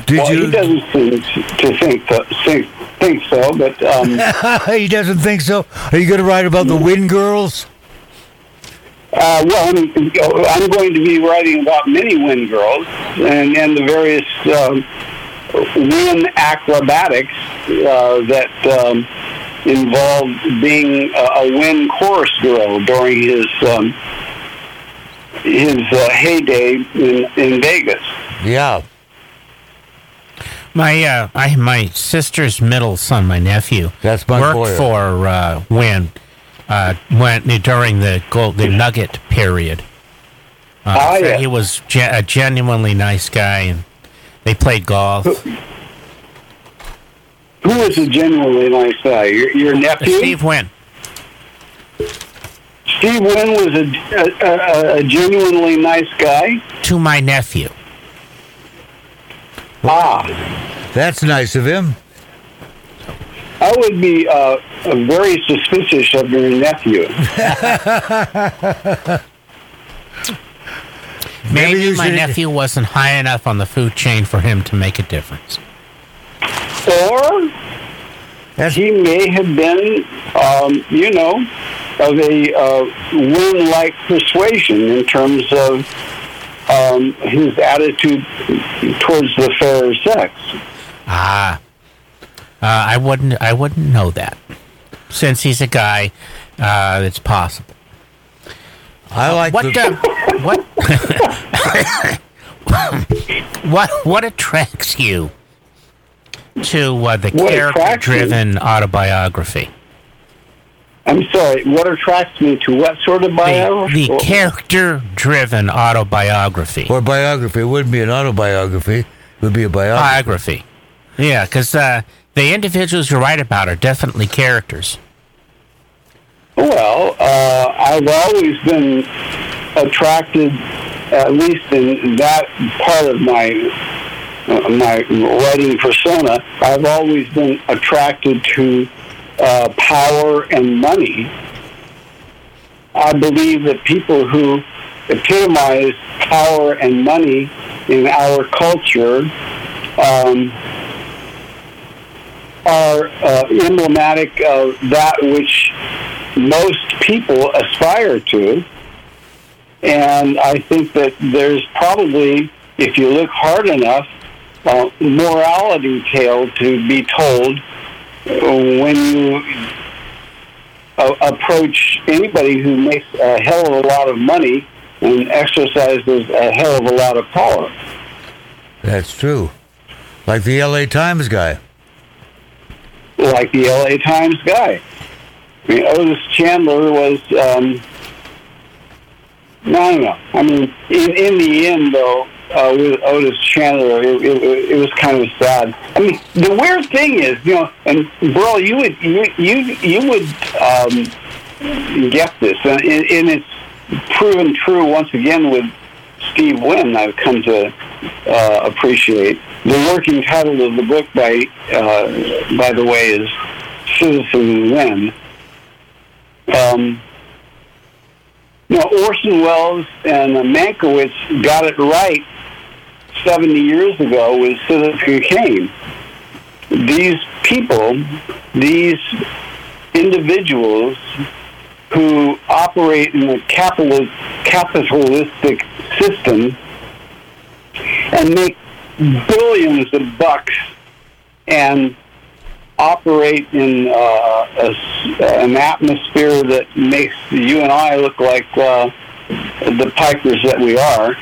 Did 0.07 0.19
well, 0.19 0.33
you? 0.33 0.45
he 0.47 0.51
doesn't 0.51 0.83
seem 0.93 1.11
to 1.23 1.79
think 1.79 2.07
to, 2.09 2.25
think, 2.45 2.67
think 3.01 3.23
so, 3.25 3.53
but 3.53 3.83
um, 3.83 4.19
he 4.79 4.89
doesn't 4.89 5.19
think 5.19 5.41
so. 5.41 5.65
Are 5.93 5.99
you 5.99 6.07
going 6.07 6.19
to 6.21 6.25
write 6.25 6.45
about 6.47 6.67
the 6.67 6.77
Wynn 6.77 7.07
Girls? 7.07 7.67
Uh, 9.17 9.45
well, 9.47 9.69
I'm, 9.69 9.93
I'm 9.95 10.69
going 10.71 10.93
to 10.95 11.05
be 11.05 11.19
writing 11.21 11.61
about 11.63 11.87
many 11.87 12.17
Wynn 12.17 12.49
girls 12.49 12.87
and, 13.17 13.57
and 13.57 13.77
the 13.77 13.85
various 13.85 14.25
um, 14.47 14.85
Wynn 15.77 16.27
acrobatics 16.37 17.33
uh, 17.69 18.21
that 18.27 18.51
um, 18.81 19.07
involved 19.71 20.43
being 20.61 21.13
a, 21.15 21.19
a 21.19 21.59
Wynn 21.59 21.89
chorus 21.89 22.31
girl 22.43 22.81
during 22.85 23.23
his 23.23 23.47
um, 23.69 23.93
his 25.43 25.77
uh, 25.93 26.11
heyday 26.11 26.75
in, 26.95 27.25
in 27.37 27.61
Vegas. 27.63 28.03
Yeah. 28.45 28.83
My 30.75 31.05
uh, 31.05 31.29
I 31.37 31.55
my 31.55 31.87
sister's 31.87 32.61
middle 32.61 32.97
son, 32.97 33.27
my 33.29 33.39
nephew, 33.39 33.93
That's 34.03 34.27
my 34.27 34.41
worked 34.41 34.55
boy. 34.57 34.77
for 34.77 35.29
uh, 35.29 35.63
Wynn, 35.71 36.11
uh, 36.69 36.95
went 37.11 37.47
during 37.63 38.01
the 38.01 38.23
gold 38.31 38.57
the 38.57 38.69
Nugget 38.69 39.19
period. 39.29 39.83
Uh, 40.85 41.19
so 41.19 41.25
yeah. 41.27 41.37
He 41.39 41.47
was 41.47 41.81
ge- 41.89 41.97
a 41.97 42.23
genuinely 42.23 42.93
nice 42.95 43.29
guy, 43.31 43.61
and 43.61 43.85
they 44.45 44.55
played 44.55 44.85
golf. 44.87 45.25
Who 45.25 45.31
is 47.71 47.97
a 47.97 48.07
genuinely 48.07 48.69
nice 48.69 48.95
guy? 49.03 49.25
Your, 49.25 49.51
your 49.57 49.75
nephew? 49.75 50.19
Steve 50.19 50.43
Wynn. 50.43 50.69
Steve 52.99 53.23
Wynn 53.23 53.51
was 53.53 53.75
a, 53.75 53.87
a, 54.15 54.25
a, 54.47 54.97
a 54.99 55.03
genuinely 55.03 55.77
nice 55.79 56.09
guy. 56.19 56.59
To 56.83 56.99
my 56.99 57.21
nephew. 57.21 57.71
Ah, 59.83 60.27
That's 60.95 61.23
nice 61.23 61.57
of 61.57 61.67
him. 61.67 61.97
I 63.65 63.73
would 63.79 64.01
be 64.01 64.29
uh, 64.29 64.57
very 65.07 65.43
suspicious 65.47 66.13
of 66.15 66.31
your 66.31 66.51
nephew. 66.51 67.09
Maybe, 71.53 71.83
you 71.83 71.97
my 71.97 72.07
should- 72.07 72.15
nephew 72.17 72.51
wasn't 72.51 72.87
high 72.87 73.13
enough 73.13 73.47
on 73.47 73.59
the 73.59 73.67
food 73.67 73.95
chain 73.95 74.25
for 74.25 74.41
him 74.41 74.63
to 74.65 74.75
make 74.77 74.99
a 74.99 75.03
difference. 75.03 75.59
Or 76.87 77.51
That's 78.57 78.75
he 78.75 78.91
may 78.91 79.29
have 79.31 79.55
been, 79.57 80.05
um, 80.35 80.85
you 80.91 81.11
know, 81.11 81.47
of 82.01 82.19
a 82.19 82.55
uh, 82.55 82.85
Wynn-like 83.13 83.95
persuasion 84.07 84.89
in 84.91 85.05
terms 85.07 85.45
of 85.53 85.87
um, 86.69 87.13
his 87.15 87.59
attitude 87.59 88.25
towards 89.01 89.35
the 89.37 89.55
fairer 89.59 89.95
sex. 89.97 90.33
Ah, 91.07 91.61
uh, 92.65 92.87
I 92.93 92.97
wouldn't. 92.97 93.35
I 93.41 93.53
wouldn't 93.53 93.87
know 93.93 94.11
that, 94.13 94.37
since 95.11 95.43
he's 95.43 95.61
a 95.61 95.67
guy. 95.67 96.13
Uh, 96.59 97.03
it's 97.05 97.19
possible. 97.19 97.75
I 99.11 99.33
like 99.33 99.53
What? 99.55 99.63
the, 99.75 99.81
Uh, 99.81 100.39
what? 100.43 100.61
what? 103.65 103.91
What 104.07 104.25
attracts 104.25 104.99
you 104.99 105.31
to 106.63 107.05
uh, 107.07 107.17
the 107.17 107.31
What 107.31 107.53
attracts 107.53 108.07
character-driven 108.07 108.59
autobiography? 108.59 109.71
I'm 111.07 111.23
sorry, 111.33 111.65
what 111.65 111.87
attracts 111.87 112.41
me 112.41 112.57
to 112.65 112.77
what 112.77 112.97
sort 113.05 113.25
of 113.25 113.31
The, 113.33 113.37
biography? 113.37 114.07
the 114.07 114.17
character-driven 114.19 115.69
autobiography. 115.69 116.87
or 116.89 117.01
biography. 117.03 117.61
It 117.61 117.65
wouldn't 117.65 117.93
be 117.93 118.01
an 118.01 118.11
autobiography. 118.11 119.01
It 119.01 119.07
would 119.43 119.53
be 119.53 119.65
a 119.65 119.69
biography. 119.69 120.03
biography. 120.03 120.65
Yeah, 121.19 121.45
because 121.45 121.75
uh, 121.75 122.03
the 122.35 122.53
individuals 122.53 123.11
you 123.11 123.19
write 123.19 123.41
about 123.41 123.69
are 123.69 123.77
definitely 123.77 124.27
characters. 124.27 124.99
Well, 126.57 127.17
uh, 127.19 127.75
I've 127.77 128.07
always 128.07 128.61
been 128.63 128.99
attracted, 129.77 130.53
at 131.13 131.33
least 131.33 131.73
in 131.73 132.17
that 132.17 132.47
part 132.81 133.07
of 133.07 133.21
my 133.21 133.71
uh, 134.47 134.69
my 134.69 135.03
writing 135.09 135.79
persona. 135.79 136.45
I've 136.61 136.85
always 136.85 137.29
been 137.31 137.61
attracted 137.69 138.45
to 138.57 138.89
uh, 139.39 139.73
power 139.77 140.43
and 140.53 140.81
money. 140.81 141.31
I 142.95 143.13
believe 143.15 143.65
that 143.65 143.83
people 143.85 144.29
who 144.29 144.63
epitomize 145.09 145.95
power 146.21 146.75
and 146.75 147.05
money 147.05 147.51
in 147.89 148.07
our 148.07 148.45
culture 148.45 149.19
um, 149.99 150.53
are 152.67 153.07
uh, 153.07 153.45
emblematic 153.51 154.41
of 154.41 154.79
that 154.91 155.15
which 155.23 155.73
most 156.37 157.01
people 157.01 157.51
aspire 157.53 158.21
to. 158.21 158.65
And 159.83 160.39
I 160.39 160.59
think 160.59 160.93
that 160.95 161.15
there's 161.21 161.65
probably, 161.75 162.51
if 162.79 162.97
you 162.97 163.11
look 163.11 163.31
hard 163.31 163.69
enough, 163.69 164.07
a 164.65 164.91
morality 164.99 166.03
tale 166.11 166.49
to 166.49 166.89
be 166.89 167.05
told 167.05 167.61
when 168.27 168.97
you 168.97 169.43
uh, 170.97 171.15
approach 171.21 172.01
anybody 172.09 172.63
who 172.63 172.77
makes 172.77 173.07
a 173.21 173.43
hell 173.43 173.67
of 173.67 173.85
a 173.85 173.89
lot 173.89 174.09
of 174.09 174.17
money 174.17 174.67
and 175.01 175.29
exercises 175.29 176.31
a 176.31 176.53
hell 176.53 176.79
of 176.79 176.87
a 176.91 176.95
lot 176.95 177.19
of 177.19 177.27
power. 177.27 177.71
That's 178.83 179.15
true. 179.15 179.51
Like 180.27 180.45
the 180.45 180.61
L.A. 180.61 180.87
Times 180.87 181.29
guy. 181.29 181.59
Like 183.19 183.53
the 183.53 183.67
LA 183.67 183.97
Times 183.99 184.37
guy. 184.45 184.81
I 185.67 185.73
mean, 185.73 185.87
Otis 185.87 186.23
Chandler 186.31 186.93
was, 186.93 187.21
um, 187.33 187.81
no, 189.65 189.93
don't 189.93 190.03
know. 190.03 190.19
I 190.35 190.43
mean, 190.43 190.75
in, 190.91 191.11
in 191.11 191.39
the 191.39 191.67
end, 191.67 191.95
though, 191.95 192.29
uh, 192.51 192.75
with 192.77 193.01
Otis 193.03 193.39
Chandler, 193.39 194.03
it, 194.03 194.23
it, 194.23 194.71
it 194.71 194.77
was 194.77 194.91
kind 194.91 195.23
of 195.23 195.29
sad. 195.39 195.75
I 195.97 196.01
mean, 196.01 196.21
the 196.35 196.57
weird 196.61 196.87
thing 196.91 197.23
is, 197.23 197.45
you 197.45 197.55
know, 197.55 197.71
and 197.87 198.11
Burl, 198.35 198.61
you 198.61 198.77
would 198.77 199.03
you 199.03 199.25
you, 199.39 199.57
you 199.81 200.09
would 200.09 200.23
um, 200.61 202.11
get 202.11 202.33
this, 202.41 202.59
and, 202.65 202.81
and 202.85 203.31
it's 203.31 203.47
proven 204.11 204.55
true 204.55 204.85
once 204.85 205.13
again 205.15 205.51
with 205.51 205.65
Steve 206.33 206.61
Wynn. 206.61 206.95
I've 206.97 207.17
come 207.17 207.43
to 207.43 207.73
uh, 208.27 208.61
appreciate 208.65 209.41
the 209.65 209.93
working 209.93 210.23
title 210.23 210.61
of 210.63 210.77
the 210.77 210.83
book. 210.83 211.07
By 211.15 211.47
uh, 211.73 212.57
by 212.57 212.73
the 212.73 212.85
way, 212.85 213.09
is 213.09 213.29
Citizen 213.99 214.71
Wynn. 214.71 215.15
Um, 216.55 217.01
know, 218.75 219.07
Orson 219.07 219.41
Welles 219.41 219.87
and 220.05 220.33
Mankiewicz 220.55 221.43
got 221.43 221.65
it 221.65 221.79
right 221.79 222.25
70 223.25 223.61
years 223.61 223.99
ago 224.01 224.39
with 224.39 224.59
Citizen 224.67 225.21
Kane. 225.21 225.71
These 226.71 227.21
people, 227.43 228.05
these 228.55 228.99
individuals 229.95 230.97
who 231.91 232.39
operate 232.49 233.15
in 233.15 233.31
a 233.31 233.41
capitalist, 233.43 234.13
capitalistic 234.45 235.65
system 236.01 236.57
and 238.13 238.35
make 238.35 238.57
billions 238.99 239.93
of 239.93 240.19
bucks 240.19 240.55
and 241.47 241.97
operate 242.79 243.47
in 243.53 243.89
uh, 243.89 243.93
a, 243.95 244.75
an 245.23 245.57
atmosphere 245.57 246.43
that 246.43 246.67
makes 246.77 247.15
you 247.31 247.61
and 247.61 247.71
I 247.71 247.97
look 247.97 248.19
like 248.19 248.47
uh, 248.57 248.91
the 249.61 249.93
pikers 249.97 250.43
that 250.45 250.59
we 250.59 250.77
are. 250.77 251.17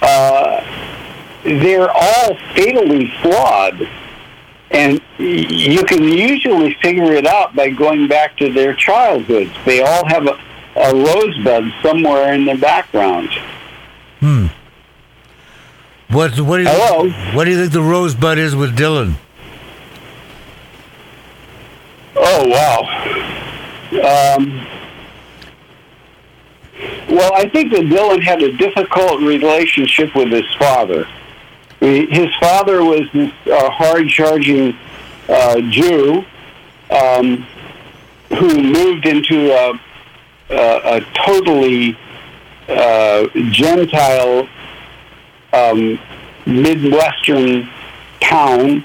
Uh, 0.00 0.64
they're 1.44 1.90
all 1.90 2.36
fatally 2.54 3.12
flawed. 3.20 3.88
And 4.70 5.02
you 5.18 5.84
can 5.84 6.02
usually 6.02 6.74
figure 6.80 7.12
it 7.12 7.26
out 7.26 7.54
by 7.54 7.68
going 7.68 8.08
back 8.08 8.38
to 8.38 8.50
their 8.50 8.74
childhoods. 8.74 9.52
They 9.66 9.82
all 9.82 10.06
have 10.06 10.26
a, 10.26 10.40
a 10.76 10.94
rosebud 10.94 11.72
somewhere 11.82 12.32
in 12.32 12.46
their 12.46 12.56
background. 12.56 13.28
What 16.12 16.38
what 16.40 16.58
do 16.58 16.64
you 16.64 16.68
Hello? 16.68 17.08
what 17.34 17.44
do 17.44 17.50
you 17.50 17.56
think 17.56 17.72
the 17.72 17.80
rosebud 17.80 18.36
is 18.36 18.54
with 18.54 18.76
Dylan? 18.76 19.14
Oh 22.14 22.48
wow. 22.48 22.82
Um, 23.92 24.66
well, 27.08 27.32
I 27.34 27.48
think 27.48 27.72
that 27.72 27.84
Dylan 27.84 28.22
had 28.22 28.42
a 28.42 28.52
difficult 28.58 29.22
relationship 29.22 30.14
with 30.14 30.28
his 30.30 30.44
father. 30.58 31.06
His 31.80 32.28
father 32.40 32.84
was 32.84 33.08
this 33.12 33.32
uh, 33.46 33.70
hard-charging 33.70 34.76
uh, 35.28 35.60
Jew 35.62 36.24
um, 36.90 37.46
who 38.38 38.62
moved 38.62 39.06
into 39.06 39.50
a, 39.50 39.80
a, 40.50 40.96
a 40.96 41.00
totally 41.14 41.98
uh, 42.68 43.26
Gentile 43.50 44.48
um, 45.52 45.98
Midwestern 46.46 47.68
town, 48.20 48.84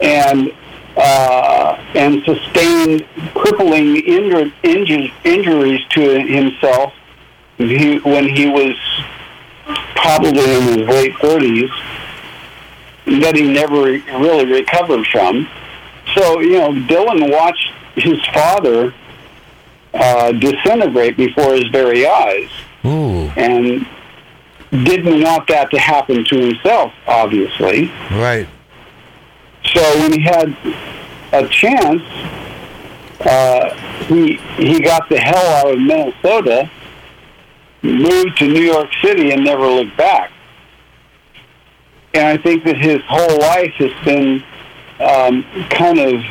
and 0.00 0.52
uh, 0.96 1.82
and 1.94 2.22
sustained 2.24 3.06
crippling 3.34 3.96
injur- 3.96 4.52
inju- 4.62 5.12
injuries 5.24 5.80
to 5.90 6.20
himself 6.20 6.92
he, 7.58 7.98
when 7.98 8.28
he 8.28 8.46
was 8.48 8.76
probably 9.94 10.54
in 10.54 10.62
his 10.62 10.88
late 10.88 11.12
30s 11.14 11.70
that 13.22 13.36
he 13.36 13.52
never 13.52 13.82
really 13.82 14.46
recovered 14.46 15.06
from. 15.06 15.48
So, 16.14 16.40
you 16.40 16.58
know, 16.58 16.72
Dylan 16.72 17.30
watched 17.30 17.72
his 17.94 18.24
father 18.26 18.94
uh, 19.92 20.32
disintegrate 20.32 21.16
before 21.16 21.54
his 21.54 21.68
very 21.68 22.06
eyes 22.06 22.48
Ooh, 22.84 23.28
and 23.36 23.86
didn't 24.70 25.22
want 25.22 25.48
that 25.48 25.70
to 25.72 25.78
happen 25.78 26.24
to 26.24 26.36
himself, 26.38 26.92
obviously. 27.06 27.90
right. 28.10 28.48
So 29.74 29.98
when 29.98 30.12
he 30.12 30.20
had 30.20 30.56
a 31.32 31.46
chance, 31.48 32.02
uh, 33.20 33.74
he 34.06 34.36
he 34.56 34.80
got 34.80 35.08
the 35.08 35.18
hell 35.18 35.66
out 35.66 35.72
of 35.72 35.80
Minnesota, 35.80 36.70
moved 37.82 38.38
to 38.38 38.46
New 38.48 38.62
York 38.62 38.88
City, 39.02 39.32
and 39.32 39.44
never 39.44 39.66
looked 39.66 39.96
back. 39.96 40.32
And 42.14 42.26
I 42.26 42.36
think 42.38 42.64
that 42.64 42.76
his 42.76 43.02
whole 43.06 43.38
life 43.38 43.74
has 43.74 43.92
been 44.04 44.42
um, 44.98 45.44
kind 45.68 45.98
of 45.98 46.24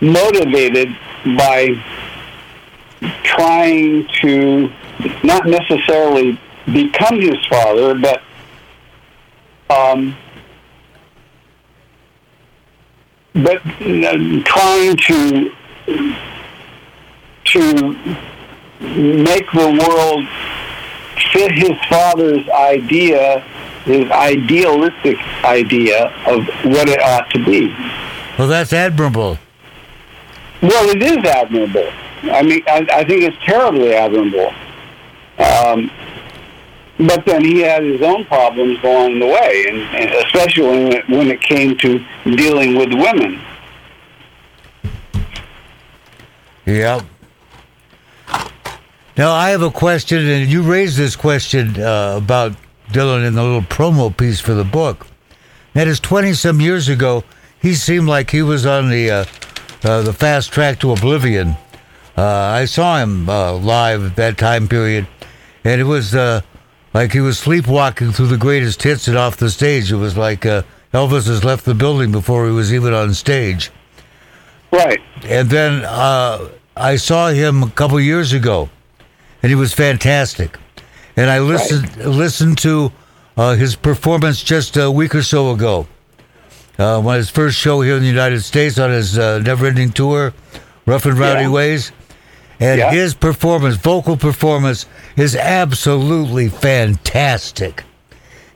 motivated 0.00 0.96
by 1.36 1.74
trying 3.22 4.06
to 4.22 4.70
not 5.24 5.46
necessarily 5.46 6.38
become 6.72 7.20
his 7.20 7.44
father, 7.46 7.94
but 7.94 8.22
um, 9.70 10.16
but 13.34 13.64
uh, 13.64 14.42
trying 14.44 14.96
to 14.96 15.52
to 17.44 17.96
make 18.80 19.50
the 19.52 19.84
world 19.86 20.26
fit 21.32 21.52
his 21.52 21.76
father's 21.88 22.48
idea, 22.48 23.40
his 23.84 24.10
idealistic 24.10 25.18
idea 25.44 26.06
of 26.26 26.46
what 26.64 26.88
it 26.88 27.00
ought 27.00 27.28
to 27.30 27.44
be. 27.44 27.74
Well, 28.38 28.48
that's 28.48 28.72
admirable. 28.72 29.38
Well, 30.62 30.90
it 30.90 31.02
is 31.02 31.18
admirable. 31.24 31.90
I 32.22 32.42
mean, 32.42 32.62
I, 32.66 32.86
I 32.92 33.04
think 33.04 33.22
it's 33.22 33.36
terribly 33.44 33.94
admirable. 33.94 34.52
Um, 35.40 35.90
but 36.98 37.24
then 37.24 37.42
he 37.42 37.60
had 37.60 37.82
his 37.82 38.02
own 38.02 38.26
problems 38.26 38.78
along 38.84 39.18
the 39.20 39.26
way, 39.26 39.64
and, 39.68 39.78
and 39.96 40.10
especially 40.26 40.66
when 40.66 40.92
it, 40.92 41.08
when 41.08 41.30
it 41.30 41.40
came 41.40 41.76
to 41.78 42.04
dealing 42.24 42.76
with 42.76 42.92
women. 42.92 43.40
Yep. 46.66 47.02
Now 49.16 49.32
I 49.32 49.50
have 49.50 49.62
a 49.62 49.70
question, 49.70 50.26
and 50.28 50.50
you 50.50 50.62
raised 50.62 50.96
this 50.96 51.16
question 51.16 51.80
uh, 51.80 52.14
about 52.16 52.52
Dylan 52.92 53.26
in 53.26 53.34
the 53.34 53.42
little 53.42 53.62
promo 53.62 54.14
piece 54.14 54.40
for 54.40 54.54
the 54.54 54.64
book. 54.64 55.06
That 55.72 55.88
is 55.88 56.00
twenty 56.00 56.34
some 56.34 56.60
years 56.60 56.88
ago. 56.88 57.24
He 57.60 57.74
seemed 57.74 58.08
like 58.08 58.30
he 58.30 58.42
was 58.42 58.66
on 58.66 58.90
the 58.90 59.10
uh, 59.10 59.24
uh, 59.84 60.02
the 60.02 60.12
fast 60.12 60.52
track 60.52 60.80
to 60.80 60.92
oblivion. 60.92 61.56
Uh, 62.16 62.22
I 62.22 62.66
saw 62.66 62.98
him 62.98 63.28
uh, 63.28 63.54
live 63.54 64.04
at 64.04 64.16
that 64.16 64.36
time 64.36 64.68
period, 64.68 65.06
and 65.64 65.80
it 65.80 65.84
was 65.84 66.14
uh, 66.14 66.40
like 66.94 67.12
he 67.12 67.20
was 67.20 67.38
sleepwalking 67.38 68.12
through 68.12 68.28
the 68.28 68.36
greatest 68.36 68.82
hits 68.82 69.08
and 69.08 69.16
off 69.16 69.36
the 69.36 69.50
stage. 69.50 69.92
It 69.92 69.96
was 69.96 70.16
like 70.16 70.44
uh, 70.46 70.62
Elvis 70.92 71.26
has 71.26 71.44
left 71.44 71.64
the 71.64 71.74
building 71.74 72.12
before 72.12 72.46
he 72.46 72.52
was 72.52 72.72
even 72.72 72.92
on 72.94 73.14
stage. 73.14 73.70
Right. 74.72 75.00
And 75.24 75.50
then 75.50 75.84
uh, 75.84 76.48
I 76.76 76.96
saw 76.96 77.28
him 77.28 77.62
a 77.64 77.70
couple 77.70 78.00
years 78.00 78.32
ago, 78.32 78.70
and 79.42 79.50
he 79.50 79.56
was 79.56 79.72
fantastic. 79.72 80.56
And 81.16 81.28
I 81.28 81.40
listened 81.40 81.96
listened 81.96 82.58
to 82.58 82.92
uh, 83.36 83.54
his 83.54 83.76
performance 83.76 84.42
just 84.42 84.76
a 84.76 84.90
week 84.90 85.14
or 85.14 85.22
so 85.22 85.50
ago, 85.50 85.86
uh, 86.78 87.00
on 87.00 87.16
his 87.16 87.30
first 87.30 87.56
show 87.58 87.80
here 87.80 87.96
in 87.96 88.02
the 88.02 88.08
United 88.08 88.42
States 88.42 88.78
on 88.78 88.90
his 88.90 89.18
uh, 89.18 89.40
Never 89.40 89.66
Ending 89.66 89.90
Tour, 89.92 90.32
Rough 90.86 91.04
and 91.06 91.18
Rowdy 91.18 91.42
Yeah. 91.42 91.50
Ways. 91.50 91.92
And 92.60 92.78
Yeah. 92.78 92.90
his 92.90 93.14
performance, 93.14 93.76
vocal 93.76 94.16
performance, 94.18 94.84
is 95.16 95.34
absolutely 95.34 96.48
fantastic. 96.48 97.84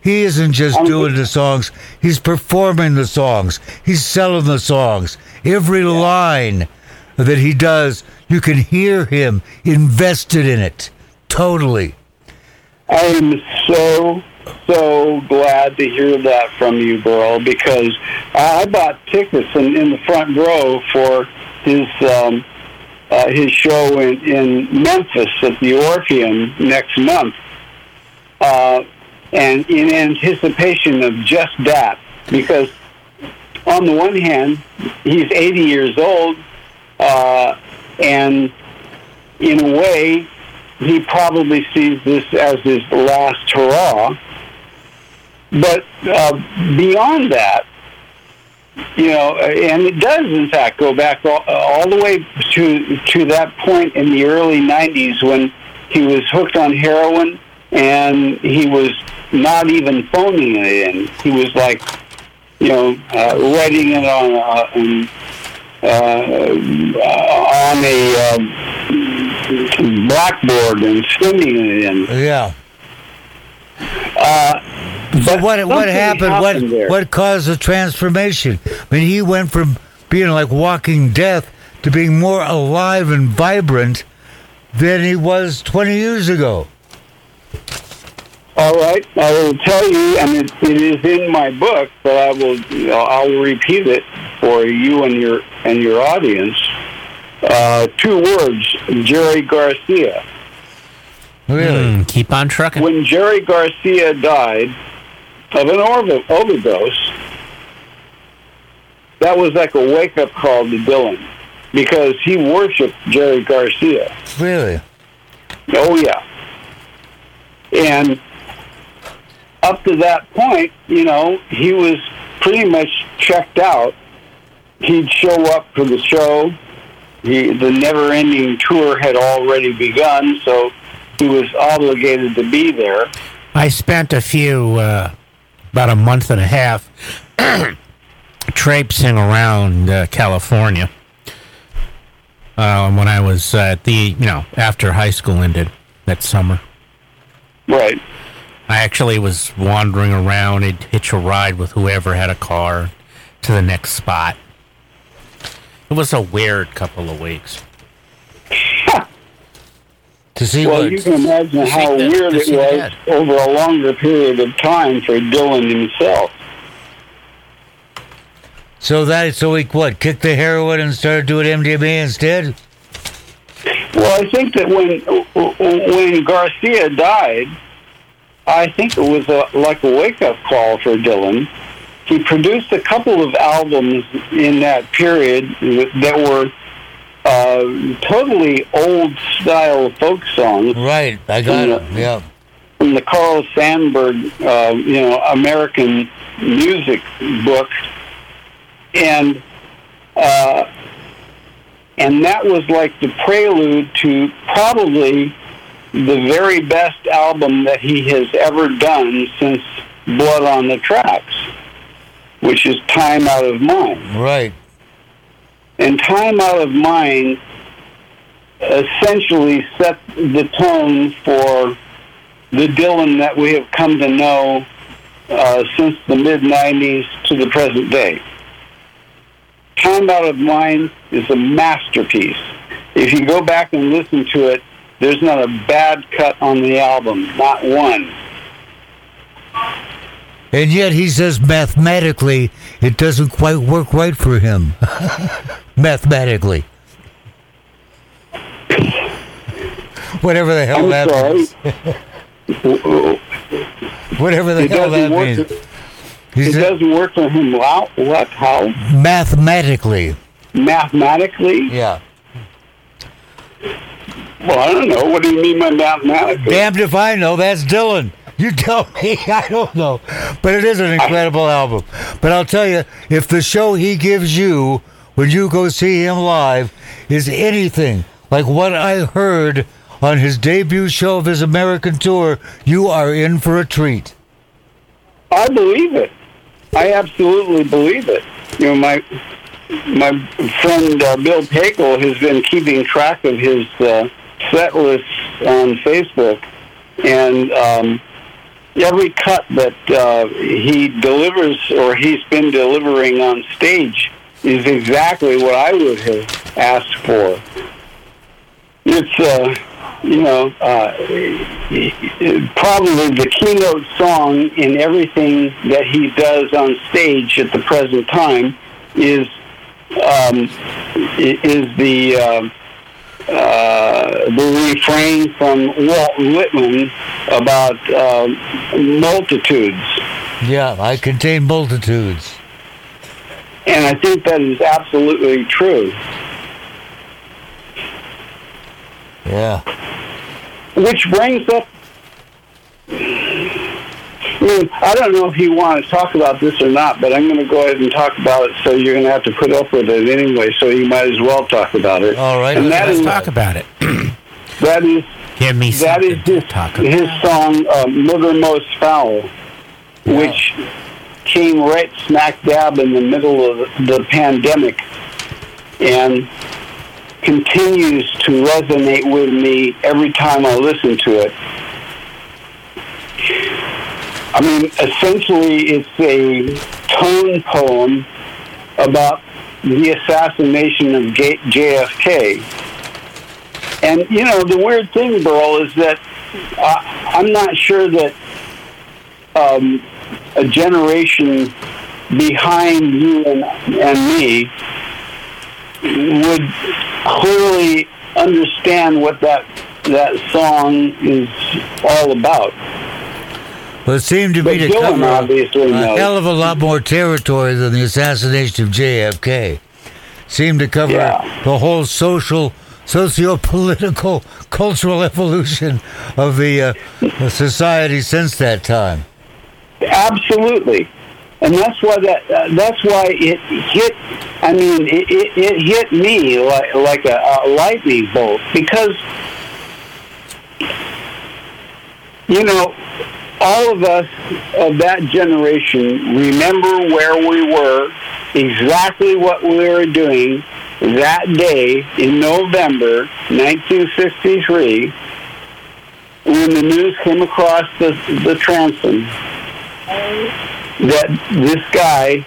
He 0.02 0.24
isn't 0.24 0.52
just 0.52 0.78
Um, 0.78 0.86
doing 0.86 1.14
the 1.14 1.24
songs, 1.24 1.70
he's 2.02 2.18
performing 2.18 2.94
the 2.94 3.06
songs, 3.06 3.58
he's 3.84 4.04
selling 4.04 4.44
the 4.44 4.58
songs. 4.58 5.16
Every 5.46 5.82
line 5.82 6.68
that 7.16 7.38
he 7.38 7.54
does, 7.54 8.04
you 8.28 8.42
can 8.42 8.58
hear 8.58 9.06
him 9.06 9.40
invested 9.64 10.46
in 10.46 10.60
it. 10.60 10.90
Totally. 11.30 11.94
I 12.90 12.96
am 12.96 13.40
so 13.66 14.22
so 14.66 15.22
glad 15.26 15.76
to 15.78 15.88
hear 15.88 16.18
that 16.18 16.50
from 16.58 16.76
you, 16.76 16.98
Burl, 16.98 17.38
because 17.40 17.96
I 18.34 18.66
bought 18.66 18.98
tickets 19.06 19.48
in, 19.54 19.74
in 19.74 19.90
the 19.90 19.98
front 20.06 20.36
row 20.36 20.82
for 20.92 21.26
his 21.64 21.86
um, 22.02 22.44
uh, 23.14 23.28
his 23.28 23.52
show 23.52 24.00
in, 24.00 24.20
in 24.24 24.82
Memphis 24.82 25.30
at 25.42 25.60
the 25.60 25.74
Orpheum 25.74 26.52
next 26.58 26.98
month, 26.98 27.34
uh, 28.40 28.82
and 29.32 29.68
in 29.70 29.92
anticipation 29.92 31.02
of 31.04 31.14
just 31.24 31.52
that, 31.60 32.00
because 32.28 32.70
on 33.66 33.84
the 33.84 33.92
one 33.92 34.16
hand, 34.16 34.58
he's 35.04 35.30
80 35.30 35.60
years 35.60 35.96
old, 35.96 36.36
uh, 36.98 37.56
and 38.00 38.52
in 39.38 39.64
a 39.64 39.78
way, 39.78 40.28
he 40.78 40.98
probably 40.98 41.64
sees 41.72 42.02
this 42.04 42.24
as 42.34 42.58
his 42.60 42.82
last 42.90 43.48
hurrah. 43.52 44.18
But 45.52 45.84
uh, 46.02 46.32
beyond 46.76 47.30
that, 47.30 47.64
you 48.96 49.08
know, 49.08 49.36
and 49.38 49.82
it 49.82 50.00
does 50.00 50.26
in 50.26 50.50
fact 50.50 50.78
go 50.78 50.94
back 50.94 51.24
all, 51.24 51.44
all 51.46 51.88
the 51.88 51.96
way 51.96 52.18
to 52.52 52.96
to 52.96 53.24
that 53.26 53.56
point 53.58 53.94
in 53.94 54.10
the 54.10 54.24
early 54.24 54.60
'90s 54.60 55.22
when 55.22 55.52
he 55.90 56.02
was 56.02 56.28
hooked 56.30 56.56
on 56.56 56.74
heroin 56.74 57.38
and 57.74 58.38
he 58.38 58.66
was 58.66 58.90
not 59.32 59.68
even 59.68 60.06
phoning 60.08 60.56
it 60.56 60.94
in. 60.94 61.08
He 61.22 61.30
was 61.30 61.54
like, 61.54 61.82
you 62.60 62.68
know, 62.68 62.96
uh, 63.12 63.36
writing 63.54 63.90
it 63.90 64.04
on 64.04 64.32
a, 64.32 64.78
um, 64.78 65.08
uh, 65.82 66.22
on 67.52 67.84
a 67.84 67.98
um, 68.30 70.06
blackboard 70.08 70.82
and 70.82 71.04
sending 71.20 71.56
it 71.56 71.84
in. 71.84 72.06
Yeah. 72.24 72.52
Uh, 74.16 74.60
But 75.24 75.42
what 75.42 75.64
what 75.66 75.88
something 75.88 75.94
happened? 75.94 76.32
What 76.32 76.70
there. 76.70 76.88
what 76.88 77.10
caused 77.10 77.46
the 77.46 77.56
transformation? 77.56 78.58
I 78.66 78.94
mean, 78.94 79.08
he 79.08 79.22
went 79.22 79.50
from 79.50 79.78
being 80.10 80.30
like 80.30 80.50
walking 80.50 81.12
death 81.12 81.50
to 81.82 81.90
being 81.90 82.18
more 82.18 82.42
alive 82.42 83.10
and 83.10 83.28
vibrant 83.28 84.04
than 84.74 85.02
he 85.02 85.14
was 85.14 85.62
20 85.62 85.94
years 85.96 86.28
ago. 86.28 86.66
All 88.56 88.74
right, 88.74 89.04
I 89.16 89.32
will 89.32 89.58
tell 89.58 89.90
you, 89.90 90.16
and 90.18 90.30
it, 90.36 90.52
it 90.62 90.80
is 90.80 91.04
in 91.04 91.30
my 91.30 91.50
book, 91.50 91.90
but 92.04 92.16
I 92.16 92.32
will 92.32 92.92
I'll 92.94 93.40
repeat 93.40 93.88
it 93.88 94.04
for 94.38 94.64
you 94.64 95.02
and 95.02 95.14
your 95.14 95.42
and 95.64 95.82
your 95.82 96.00
audience. 96.00 96.56
Uh, 97.42 97.88
two 97.98 98.22
words: 98.22 98.76
Jerry 99.04 99.42
Garcia. 99.42 100.24
Really? 101.48 101.96
Hmm, 101.96 102.02
keep 102.04 102.32
on 102.32 102.48
trucking. 102.48 102.82
When 102.82 103.04
Jerry 103.04 103.40
Garcia 103.40 104.14
died 104.14 104.74
of 105.54 105.68
an 105.68 105.80
over- 105.80 106.24
overdose, 106.28 107.10
that 109.20 109.36
was 109.36 109.52
like 109.52 109.74
a 109.74 109.94
wake 109.94 110.18
up 110.18 110.30
call 110.32 110.64
to 110.64 110.78
Dylan 110.84 111.24
because 111.72 112.14
he 112.22 112.36
worshipped 112.36 112.96
Jerry 113.08 113.42
Garcia. 113.42 114.14
Really? 114.38 114.80
Oh 115.72 115.96
yeah. 115.96 116.22
And 117.72 118.20
up 119.62 119.82
to 119.84 119.96
that 119.96 120.30
point, 120.34 120.72
you 120.86 121.04
know, 121.04 121.38
he 121.48 121.72
was 121.72 121.96
pretty 122.40 122.68
much 122.68 122.88
checked 123.18 123.58
out. 123.58 123.94
He'd 124.80 125.10
show 125.10 125.42
up 125.54 125.66
for 125.74 125.84
the 125.84 125.98
show. 125.98 126.52
He, 127.22 127.54
the 127.54 127.70
never-ending 127.70 128.58
tour 128.58 128.98
had 128.98 129.16
already 129.16 129.72
begun, 129.72 130.40
so 130.44 130.70
he 131.18 131.26
was 131.26 131.52
obligated 131.54 132.34
to 132.34 132.50
be 132.50 132.70
there. 132.70 133.10
I 133.54 133.68
spent 133.68 134.12
a 134.12 134.20
few, 134.20 134.74
uh, 134.76 135.14
about 135.74 135.90
a 135.90 135.96
month 135.96 136.30
and 136.30 136.40
a 136.40 136.46
half, 136.46 136.88
traipsing 138.54 139.18
around 139.18 139.90
uh, 139.90 140.06
California. 140.06 140.88
Uh, 142.56 142.92
when 142.92 143.08
I 143.08 143.18
was 143.18 143.52
at 143.56 143.82
the, 143.82 144.14
you 144.16 144.24
know, 144.24 144.46
after 144.56 144.92
high 144.92 145.10
school 145.10 145.42
ended 145.42 145.72
that 146.06 146.22
summer. 146.22 146.60
Right. 147.66 148.00
I 148.68 148.84
actually 148.84 149.18
was 149.18 149.52
wandering 149.58 150.12
around. 150.12 150.62
I'd 150.62 150.84
hitch 150.84 151.12
a 151.12 151.18
ride 151.18 151.58
with 151.58 151.72
whoever 151.72 152.14
had 152.14 152.30
a 152.30 152.36
car 152.36 152.92
to 153.42 153.50
the 153.50 153.60
next 153.60 153.94
spot. 153.94 154.36
It 155.90 155.94
was 155.94 156.12
a 156.12 156.20
weird 156.20 156.72
couple 156.76 157.10
of 157.10 157.20
weeks. 157.20 157.63
To 160.36 160.46
see 160.46 160.66
Well, 160.66 160.82
what? 160.82 160.90
you 160.90 161.00
can 161.00 161.12
imagine 161.14 161.66
how 161.66 161.96
the- 161.96 162.08
weird 162.08 162.34
it 162.34 162.48
was 162.48 162.48
head. 162.48 162.92
over 163.06 163.34
a 163.34 163.50
longer 163.50 163.92
period 163.92 164.40
of 164.40 164.56
time 164.56 165.00
for 165.02 165.14
Dylan 165.18 165.70
himself. 165.70 166.30
so 168.80 169.04
that 169.04 169.34
so 169.34 169.54
he 169.54 169.64
what? 169.64 170.00
Kicked 170.00 170.22
the 170.22 170.34
heroin 170.34 170.80
and 170.80 170.92
started 170.92 171.26
doing 171.26 171.46
MDMA 171.46 172.02
instead? 172.02 172.54
Well, 173.94 174.20
I 174.22 174.28
think 174.30 174.54
that 174.54 174.68
when 174.68 175.00
when 175.58 176.24
Garcia 176.24 176.90
died, 176.90 177.48
I 178.46 178.66
think 178.72 178.98
it 178.98 179.00
was 179.08 179.26
a, 179.28 179.46
like 179.56 179.82
a 179.84 179.90
wake 179.96 180.20
up 180.20 180.36
call 180.48 180.78
for 180.78 180.96
Dylan. 180.96 181.48
He 182.06 182.18
produced 182.18 182.72
a 182.72 182.80
couple 182.80 183.22
of 183.26 183.34
albums 183.36 184.04
in 184.32 184.60
that 184.60 184.90
period 184.92 185.48
that 185.62 186.16
were 186.18 186.52
uh, 187.24 187.60
totally 188.02 188.66
old 188.74 189.16
style 189.40 189.90
folk 189.92 190.22
songs 190.36 190.74
Right. 190.76 191.18
I 191.28 191.40
got 191.42 191.68
Yeah. 191.68 191.76
it. 191.76 191.82
Yeah. 191.94 192.20
from 192.78 192.94
the 192.94 193.00
Carl 193.02 193.42
Sandburg, 193.54 194.30
uh, 194.42 194.74
you 194.76 195.00
know, 195.00 195.18
American 195.22 196.08
music 196.42 197.00
book, 197.44 197.70
and 198.94 199.40
uh, 200.16 200.64
and 201.96 202.24
that 202.24 202.44
was 202.44 202.68
like 202.68 202.92
the 203.00 203.08
prelude 203.24 203.88
to 204.02 204.30
probably 204.52 205.34
the 205.92 206.26
very 206.28 206.60
best 206.60 207.06
album 207.06 207.64
that 207.64 207.80
he 207.80 208.06
has 208.10 208.26
ever 208.34 208.68
done 208.68 209.28
since 209.38 209.62
Blood 210.06 210.42
on 210.42 210.66
the 210.68 210.76
Tracks, 210.78 211.34
which 212.40 212.66
is 212.66 212.76
Time 212.88 213.26
Out 213.28 213.44
of 213.44 213.60
Mind. 213.60 214.16
Right. 214.16 214.52
And 215.78 215.98
Time 215.98 216.40
Out 216.40 216.60
of 216.60 216.70
Mind 216.70 217.38
essentially 218.60 219.66
set 219.76 219.98
the 220.16 220.48
tone 220.58 221.10
for 221.24 221.76
the 222.50 222.68
Dylan 222.68 223.18
that 223.18 223.36
we 223.36 223.54
have 223.54 223.70
come 223.72 223.98
to 223.98 224.08
know 224.08 224.64
uh, 225.28 225.64
since 225.76 225.96
the 226.06 226.16
mid 226.16 226.42
90s 226.42 227.06
to 227.24 227.36
the 227.36 227.48
present 227.50 227.90
day. 227.90 228.22
Time 229.76 230.08
Out 230.08 230.24
of 230.24 230.36
Mind 230.36 230.90
is 231.10 231.28
a 231.30 231.36
masterpiece. 231.36 232.36
If 232.94 233.12
you 233.12 233.26
go 233.26 233.42
back 233.42 233.72
and 233.72 233.90
listen 233.90 234.24
to 234.26 234.48
it, 234.48 234.62
there's 235.00 235.20
not 235.20 235.42
a 235.42 235.48
bad 235.66 236.08
cut 236.12 236.40
on 236.40 236.62
the 236.62 236.78
album, 236.78 237.36
not 237.36 237.64
one. 237.64 238.12
And 240.52 240.72
yet 240.72 240.92
he 240.92 241.08
says 241.08 241.40
mathematically 241.40 242.52
it 242.84 242.96
doesn't 242.96 243.30
quite 243.30 243.56
work 243.56 243.92
right 243.92 244.16
for 244.16 244.38
him. 244.38 244.74
mathematically. 245.76 246.64
Whatever 250.20 250.54
the 250.54 250.64
hell 250.66 250.84
I'm 250.84 250.90
that 250.90 251.10
sorry. 251.10 251.34
means. 251.34 251.54
Whatever 254.20 254.54
the 254.54 254.62
It 254.64 254.70
hell 254.70 254.90
that 254.90 255.08
doesn't 255.10 255.12
work. 255.12 255.48
means. 256.36 256.48
It 256.56 256.60
doesn't 256.60 256.90
work 256.90 257.14
for 257.14 257.28
him. 257.28 257.52
What? 257.52 258.28
How? 258.28 258.68
mathematically. 258.94 260.16
Mathematically? 260.54 261.68
Yeah. 261.68 262.00
Well, 264.40 264.58
I 264.58 264.72
don't 264.72 264.88
know. 264.88 265.04
What 265.06 265.22
do 265.22 265.34
you 265.34 265.40
mean 265.42 265.58
by 265.58 265.70
mathematically? 265.70 266.50
Damned 266.52 266.80
if 266.80 266.94
I 266.94 267.14
know. 267.16 267.36
That's 267.36 267.64
Dylan. 267.64 268.10
You 268.36 268.50
tell 268.52 268.88
me. 269.02 269.18
I 269.26 269.46
don't 269.48 269.74
know. 269.74 270.00
But 270.42 270.54
it 270.54 270.64
is 270.64 270.80
an 270.80 270.92
incredible 270.92 271.48
album. 271.48 271.84
But 272.20 272.32
I'll 272.32 272.44
tell 272.44 272.66
you, 272.66 272.84
if 273.10 273.28
the 273.28 273.42
show 273.42 273.74
he 273.74 273.96
gives 273.96 274.36
you 274.36 274.82
when 275.14 275.30
you 275.30 275.48
go 275.48 275.68
see 275.68 276.04
him 276.04 276.18
live 276.18 276.72
is 277.08 277.28
anything 277.28 278.04
like 278.30 278.46
what 278.46 278.74
I 278.74 279.04
heard 279.04 279.66
on 280.02 280.18
his 280.18 280.36
debut 280.38 280.88
show 280.88 281.18
of 281.18 281.26
his 281.26 281.40
American 281.40 281.96
tour, 281.96 282.38
you 282.64 282.88
are 282.88 283.14
in 283.14 283.38
for 283.38 283.58
a 283.58 283.64
treat. 283.64 284.14
I 285.30 285.48
believe 285.48 285.94
it. 285.94 286.10
I 286.74 286.92
absolutely 286.92 287.64
believe 287.64 288.08
it. 288.08 288.24
You 288.58 288.66
know, 288.66 288.74
my 288.74 289.04
my 289.86 290.26
friend 290.60 291.02
uh, 291.02 291.16
Bill 291.16 291.42
Pakel 291.42 292.00
has 292.00 292.18
been 292.18 292.42
keeping 292.42 292.84
track 292.84 293.24
of 293.24 293.38
his 293.38 293.66
uh, 293.80 294.08
set 294.50 294.74
lists 294.74 295.06
on 295.40 295.76
Facebook, 295.78 296.42
and 297.04 297.52
um, 297.52 298.00
every 298.76 299.10
cut 299.10 299.44
that 299.50 299.90
uh, 299.90 300.26
he 300.28 300.88
delivers 300.88 301.70
or 301.70 301.94
he's 301.94 302.22
been 302.24 302.50
delivering 302.50 303.20
on 303.20 303.42
stage 303.54 304.10
is 304.42 304.66
exactly 304.66 305.36
what 305.36 305.54
I 305.54 305.72
would 305.72 306.00
have 306.00 306.58
asked 306.58 306.96
for. 306.96 307.40
It's 308.84 309.20
uh, 309.20 309.54
you 310.02 310.22
know, 310.22 310.48
uh, 310.60 310.92
probably 312.56 313.08
the 313.10 313.32
keynote 313.40 313.86
song 313.96 314.50
in 314.58 314.78
everything 314.78 315.46
that 315.70 315.86
he 315.86 316.10
does 316.10 316.52
on 316.52 316.76
stage 316.90 317.38
at 317.38 317.50
the 317.52 317.60
present 317.60 318.06
time 318.08 318.56
is 318.94 319.26
um, 320.02 320.50
is 321.16 321.76
the 321.76 322.50
uh, 323.28 323.32
uh, 323.32 324.10
the 324.26 324.72
refrain 324.74 325.32
from 325.34 325.66
Walt 325.86 326.18
Whitman 326.18 326.90
about 327.28 327.78
uh, 327.92 328.26
multitudes, 328.78 329.82
Yeah, 330.46 330.76
I 330.78 330.96
contain 330.96 331.44
multitudes. 331.44 332.34
and 333.66 333.84
I 333.86 333.94
think 334.00 334.24
that 334.24 334.40
is 334.42 334.60
absolutely 334.60 335.44
true. 335.46 335.92
Yeah. 339.26 339.60
Which 340.76 341.08
brings 341.10 341.48
up. 341.48 341.66
I 344.44 344.46
mean, 344.46 344.68
I 344.74 344.94
don't 344.94 345.12
know 345.12 345.26
if 345.30 345.38
you 345.38 345.52
want 345.52 345.82
to 345.82 345.90
talk 345.90 346.14
about 346.14 346.38
this 346.38 346.60
or 346.60 346.68
not, 346.68 347.00
but 347.00 347.14
I'm 347.14 347.26
going 347.28 347.40
to 347.40 347.46
go 347.46 347.62
ahead 347.64 347.78
and 347.80 347.90
talk 347.90 348.18
about 348.18 348.50
it. 348.50 348.54
So 348.62 348.72
you're 348.72 348.92
going 348.92 349.06
to 349.06 349.10
have 349.10 349.22
to 349.22 349.32
put 349.32 349.50
up 349.52 349.72
with 349.72 349.88
it 349.88 350.06
anyway. 350.06 350.50
So 350.60 350.66
you 350.68 350.86
might 350.86 351.10
as 351.10 351.18
well 351.18 351.46
talk 351.46 351.72
about 351.72 352.02
it. 352.02 352.18
All 352.18 352.40
right. 352.40 352.54
And 352.58 352.70
that 352.70 352.86
Let's 352.88 352.98
is 353.00 353.06
talk 353.06 353.26
about 353.26 353.56
it. 353.56 353.64
that 354.60 354.84
is 354.84 355.02
Give 355.36 355.56
me 355.56 355.70
that 355.70 356.02
something 356.02 356.22
to 356.24 356.32
his 356.34 356.44
talk 356.44 356.78
about. 356.78 356.84
his 356.92 357.08
song 357.22 357.66
uh, 357.68 357.86
"Murder 357.86 358.38
Most 358.38 358.76
Foul," 358.78 359.22
which 360.04 360.52
came 361.24 361.60
right 361.62 361.90
smack 362.06 362.40
dab 362.42 362.78
in 362.78 362.92
the 362.92 363.00
middle 363.00 363.50
of 363.50 363.58
the 363.86 364.06
pandemic, 364.10 364.78
and 365.80 366.28
continues 367.22 368.10
to 368.20 368.44
resonate 368.44 369.10
with 369.10 369.32
me 369.32 369.74
every 369.82 370.12
time 370.12 370.44
I 370.44 370.54
listen 370.54 370.98
to 370.98 371.20
it. 371.20 371.32
I 374.34 374.40
mean, 374.40 374.66
essentially, 374.80 375.70
it's 375.70 375.88
a 376.00 376.42
tone 376.88 377.40
poem 377.42 378.04
about 378.78 379.20
the 379.62 379.90
assassination 379.92 380.94
of 380.96 381.14
J- 381.14 381.36
JFK. 381.36 382.42
And, 383.84 384.10
you 384.10 384.24
know, 384.24 384.42
the 384.42 384.58
weird 384.58 384.92
thing, 384.92 385.22
Burl, 385.22 385.64
is 385.64 385.72
that 385.76 386.00
uh, 386.58 386.80
I'm 387.16 387.32
not 387.32 387.56
sure 387.56 387.88
that 387.88 388.12
um, 389.36 389.80
a 390.34 390.48
generation 390.48 391.54
behind 392.10 392.92
you 392.92 393.24
and, 393.24 393.44
and 393.44 394.18
me 394.18 394.50
would 396.26 396.48
clearly 397.06 397.88
understand 398.16 399.00
what 399.00 399.20
that 399.20 399.44
that 399.84 400.16
song 400.32 400.94
is 401.02 401.28
all 401.84 402.12
about. 402.12 402.54
Well, 403.86 403.96
it 403.96 404.00
seemed 404.00 404.34
to 404.36 404.42
But 404.42 404.54
me 404.56 404.58
to 404.68 404.72
cover 404.72 405.04
obviously 405.04 405.62
a 405.70 405.74
knows. 405.74 405.98
hell 405.98 406.16
of 406.16 406.24
a 406.24 406.32
lot 406.32 406.58
more 406.58 406.80
territory 406.80 407.54
than 407.54 407.72
the 407.72 407.82
assassination 407.82 408.64
of 408.64 408.70
JFK. 408.70 409.58
Seemed 410.26 410.60
to 410.60 410.68
cover 410.68 410.92
Yeah. 410.94 411.42
the 411.44 411.58
whole 411.58 411.84
social, 411.84 412.52
socio-political, 412.86 414.24
cultural 414.50 415.02
evolution 415.02 415.80
of 416.16 416.38
the 416.38 416.62
uh, 416.62 417.28
society 417.28 418.00
since 418.00 418.36
that 418.38 418.64
time. 418.64 419.04
Absolutely, 419.82 420.88
and 421.42 421.52
that's 421.54 421.82
why 421.82 421.96
that 421.98 422.30
uh, 422.30 422.48
that's 422.54 422.82
why 422.84 423.04
it 423.10 423.38
hit. 423.40 423.94
I 424.40 424.52
mean, 424.54 424.86
it, 424.88 425.10
it, 425.10 425.36
it 425.36 425.62
hit 425.62 425.92
me 425.92 426.38
like 426.38 426.74
like 426.74 427.04
a, 427.04 427.16
a 427.44 427.48
lightning 427.54 428.08
bolt 428.14 428.40
because 428.54 428.96
you 432.28 432.44
know 432.44 432.74
all 433.44 433.72
of 433.72 433.84
us 433.84 434.06
of 434.56 434.78
that 434.78 435.04
generation 435.04 436.16
remember 436.16 436.88
where 436.88 437.28
we 437.28 437.42
were, 437.52 437.92
exactly 438.34 439.14
what 439.16 439.42
we 439.42 439.68
were 439.68 439.84
doing 439.84 440.42
that 440.80 441.26
day 441.36 441.86
in 441.98 442.18
November 442.20 443.04
1963 443.28 444.88
when 446.24 446.50
the 446.50 446.62
news 446.62 446.96
came 447.04 447.20
across 447.20 447.64
the, 447.78 447.92
the 448.24 448.34
transom 448.36 449.02
that 450.80 451.08
this 451.30 451.62
guy 451.70 452.24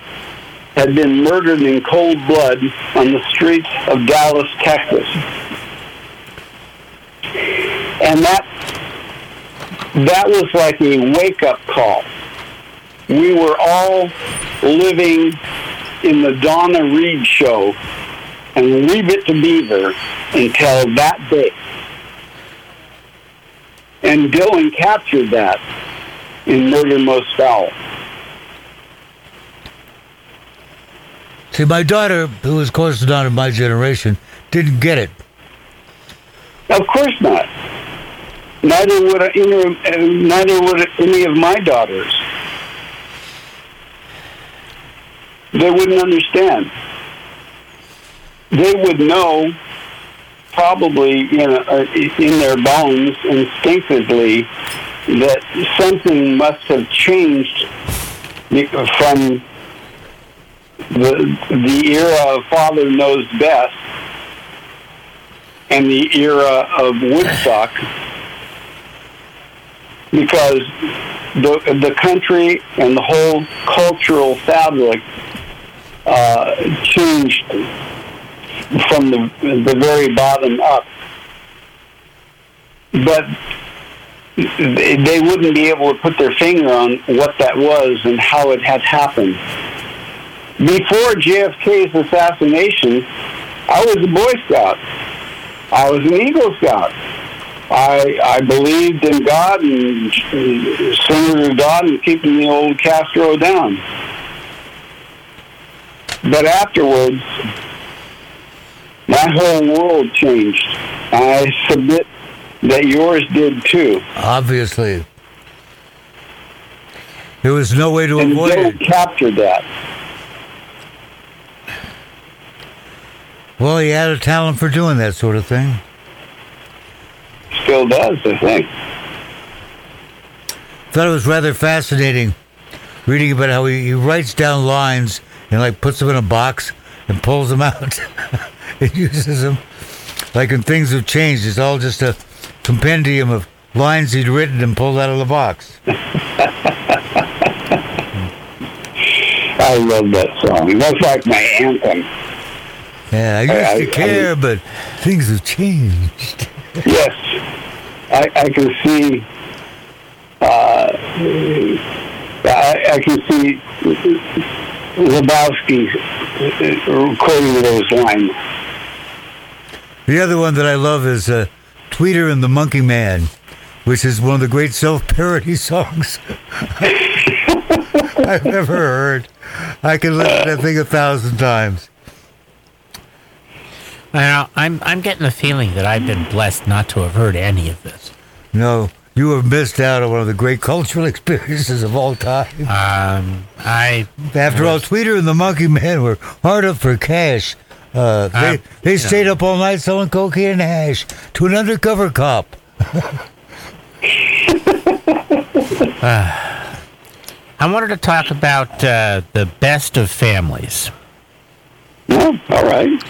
had 0.76 0.94
been 0.94 1.24
murdered 1.24 1.64
in 1.64 1.84
cold 1.84 2.18
blood 2.28 2.60
on 2.96 3.12
the 3.12 3.20
streets 3.30 3.68
of 3.88 4.06
Dallas, 4.06 4.48
Texas. 4.60 5.08
And 8.00 8.22
that 8.24 8.46
that 10.06 10.28
was 10.28 10.54
like 10.54 10.80
a 10.82 11.12
wake 11.18 11.42
up 11.44 11.60
call. 11.66 12.04
We 13.10 13.34
were 13.34 13.56
all 13.60 14.10
living 14.62 15.34
in 16.04 16.22
the 16.22 16.38
Donna 16.42 16.84
Reed 16.84 17.26
show 17.26 17.74
and 18.56 18.86
leave 18.88 19.10
it 19.10 19.26
to 19.26 19.34
Beaver 19.34 19.94
until 20.34 20.96
that 20.96 21.26
day. 21.30 21.52
And 24.04 24.32
Dylan 24.32 24.76
captured 24.76 25.32
that 25.32 25.60
in 26.46 26.70
Murder 26.70 27.00
Most 27.00 27.36
Foul. 27.36 27.70
See, 31.52 31.66
my 31.66 31.82
daughter, 31.82 32.28
who 32.28 32.58
was, 32.58 32.70
of 32.70 32.74
course, 32.74 33.04
not 33.04 33.26
of 33.26 33.34
my 33.34 33.50
generation, 33.50 34.18
didn't 34.52 34.80
get 34.80 35.00
it. 35.00 35.10
Of 36.70 36.86
course 36.86 37.20
not. 37.20 37.48
Neither 38.64 39.04
would 39.04 39.22
any, 39.22 40.24
neither 40.24 40.60
would 40.62 40.88
any 41.00 41.24
of 41.26 41.38
my 41.38 41.56
daughters. 41.56 42.14
They 45.54 45.72
wouldn't 45.72 46.02
understand. 46.02 46.72
They 48.50 48.74
would 48.74 49.00
know, 49.00 49.54
probably 50.54 51.20
you 51.20 51.48
know, 51.48 51.58
uh, 51.58 51.86
in 51.94 52.40
their 52.40 52.58
bones, 52.58 53.16
instinctively, 53.24 54.44
that 55.08 55.42
something 55.78 56.36
must 56.38 56.64
have 56.64 56.90
changed 56.90 57.68
from 58.50 59.42
the 60.90 61.38
the 61.50 61.92
era 61.94 62.36
of 62.36 62.46
Father 62.46 62.90
Knows 62.90 63.26
Best 63.40 63.76
and 65.70 65.86
the 65.86 66.10
era 66.18 66.68
of 66.80 67.02
Woodstock 67.02 67.72
because 70.12 70.62
the 71.36 71.80
the 71.82 71.94
country 72.02 72.62
and 72.78 72.96
the 72.96 73.02
whole 73.02 73.46
cultural 73.66 74.36
fabric 74.36 75.02
uh, 76.06 76.56
changed 76.84 77.44
from 78.90 79.12
the 79.12 79.32
the 79.42 79.76
very 79.78 80.14
bottom 80.14 80.60
up. 80.60 80.86
But 82.92 83.26
they 84.36 84.98
they 84.98 85.20
wouldn't 85.22 85.56
be 85.56 85.70
able 85.70 85.94
to 85.94 86.00
put 86.00 86.18
their 86.18 86.32
finger 86.32 86.72
on 86.72 86.98
what 87.08 87.38
that 87.40 87.58
was 87.58 88.00
and 88.06 88.20
how 88.20 88.52
it 88.52 88.62
had 88.62 88.82
happened. 88.82 89.36
Before 90.58 91.14
JFK's 91.14 91.94
assassination, 91.94 93.06
I 93.70 93.84
was 93.86 93.98
a 93.98 94.08
Boy 94.08 94.34
Scout. 94.48 94.78
I 95.72 95.92
was 95.92 96.00
an 96.00 96.16
Eagle 96.16 96.56
Scout. 96.56 96.92
I 97.70 98.20
I 98.24 98.42
believed 98.42 99.04
in 99.04 99.24
God 99.24 99.62
and 99.62 100.14
Senator 101.08 101.54
Dodd 101.54 101.86
and 101.86 102.02
keeping 102.04 102.38
the 102.38 102.48
old 102.50 102.80
Castro 102.80 103.36
down. 103.38 103.76
But 106.24 106.46
afterwards, 106.46 107.22
my 109.08 109.30
whole 109.38 109.68
world 109.68 110.14
changed. 110.14 110.66
I 111.12 111.52
submit 111.70 112.08
that 112.64 112.86
yours 112.86 113.24
did 113.34 113.64
too. 113.66 114.02
Obviously. 114.16 115.06
There 117.44 117.54
was 117.54 117.74
no 117.74 117.92
way 117.92 118.08
to 118.08 118.20
And 118.20 118.32
avoid 118.34 118.56
Bill 118.56 118.66
it. 118.68 118.80
captured 118.80 119.36
that. 119.36 119.64
Well, 123.60 123.78
he 123.80 123.90
had 123.90 124.10
a 124.10 124.20
talent 124.20 124.60
for 124.60 124.70
doing 124.70 124.98
that 124.98 125.16
sort 125.16 125.36
of 125.36 125.46
thing. 125.46 125.76
Still 127.78 127.88
does, 127.90 128.18
I 128.26 128.38
think. 128.40 128.66
Thought 130.92 131.08
it 131.10 131.12
was 131.12 131.28
rather 131.28 131.54
fascinating 131.54 132.34
reading 133.06 133.32
about 133.32 133.50
how 133.50 133.66
he, 133.66 133.84
he 133.86 133.94
writes 133.94 134.34
down 134.34 134.66
lines 134.66 135.22
and 135.52 135.60
like 135.60 135.80
puts 135.80 136.00
them 136.00 136.10
in 136.10 136.16
a 136.16 136.24
box 136.24 136.72
and 137.08 137.22
pulls 137.22 137.50
them 137.50 137.62
out. 137.62 138.00
and 138.80 138.96
uses 138.98 139.44
them 139.44 139.60
like 140.34 140.50
when 140.50 140.64
things 140.64 140.90
have 140.92 141.06
changed. 141.06 141.46
It's 141.46 141.60
all 141.60 141.78
just 141.78 142.02
a 142.02 142.16
compendium 142.64 143.30
of 143.30 143.48
lines 143.76 144.14
he'd 144.14 144.28
written 144.28 144.64
and 144.64 144.76
pulled 144.76 144.98
out 144.98 145.12
of 145.12 145.20
the 145.20 145.26
box. 145.26 145.80
I 149.60 149.76
love 149.78 150.10
that 150.14 150.30
song. 150.44 150.80
That's 150.80 151.00
like 151.02 151.28
my 151.28 151.36
anthem. 151.38 152.00
Yeah, 153.12 153.38
I 153.38 153.42
used 153.42 153.52
I- 153.54 153.86
to 153.86 153.88
I- 153.92 153.94
care, 153.94 154.36
but 154.36 154.60
things 154.98 155.28
have 155.30 155.44
changed. 155.46 156.48
Yes, 156.86 157.10
I, 158.18 158.32
I 158.36 158.50
can 158.50 158.74
see. 158.84 159.24
Uh, 160.42 160.90
I, 162.46 162.86
I 162.94 163.00
can 163.00 163.22
see 163.30 163.62
Lebowski 164.96 165.88
quoting 167.20 167.62
those 167.62 167.92
lines. 167.92 168.32
The 170.08 170.20
other 170.20 170.38
one 170.38 170.56
that 170.56 170.66
I 170.66 170.74
love 170.74 171.06
is 171.06 171.30
uh, 171.30 171.46
Tweeter 171.92 172.32
and 172.32 172.42
the 172.42 172.50
Monkey 172.50 172.82
Man, 172.82 173.28
which 173.84 174.04
is 174.04 174.20
one 174.20 174.36
of 174.36 174.40
the 174.40 174.48
great 174.48 174.74
self-parody 174.74 175.56
songs 175.70 176.18
I've 176.80 178.48
ever 178.48 178.78
heard. 178.78 179.28
I 179.84 180.00
can 180.00 180.18
listen 180.18 180.44
to 180.44 180.56
that 180.56 180.62
thing 180.62 180.80
a 180.80 180.86
thousand 180.86 181.38
times. 181.38 181.92
Now, 184.14 184.50
I'm 184.56 184.80
I'm 184.84 185.02
getting 185.02 185.24
the 185.24 185.32
feeling 185.32 185.76
that 185.76 185.86
I've 185.86 186.06
been 186.08 186.24
blessed 186.30 186.68
not 186.68 186.90
to 186.90 187.02
have 187.02 187.14
heard 187.14 187.36
any 187.36 187.70
of 187.70 187.84
this. 187.84 188.12
No, 188.54 188.90
you 189.16 189.32
have 189.32 189.50
missed 189.50 189.80
out 189.80 190.02
on 190.04 190.12
one 190.12 190.22
of 190.22 190.28
the 190.28 190.34
great 190.34 190.62
cultural 190.62 191.06
experiences 191.14 191.84
of 191.84 191.96
all 191.96 192.16
time. 192.16 192.48
Um, 192.62 193.46
I 193.60 194.08
After 194.34 194.66
all, 194.66 194.80
Tweeter 194.80 195.18
and 195.18 195.28
the 195.28 195.34
Monkey 195.34 195.68
Man 195.68 196.02
were 196.04 196.18
hard 196.42 196.66
up 196.66 196.78
for 196.78 196.98
cash. 196.98 197.56
Uh, 197.94 198.28
they 198.30 198.54
Uh, 198.56 198.58
they 198.82 198.92
yeah. 198.94 198.98
stayed 198.98 199.28
up 199.28 199.42
all 199.44 199.58
night 199.58 199.82
selling 199.82 200.10
cocaine 200.10 200.52
and 200.52 200.62
hash 200.62 201.06
to 201.34 201.46
an 201.46 201.54
undercover 201.56 202.10
cop. 202.10 202.56
I 207.60 207.72
wanted 207.72 207.88
to 207.88 207.98
talk 207.98 208.30
about 208.30 208.84
uh, 208.84 209.22
the 209.34 209.46
best 209.60 209.98
of 209.98 210.10
families 210.12 210.92
Oh, 212.10 212.40
all 212.50 212.64
right. 212.64 213.04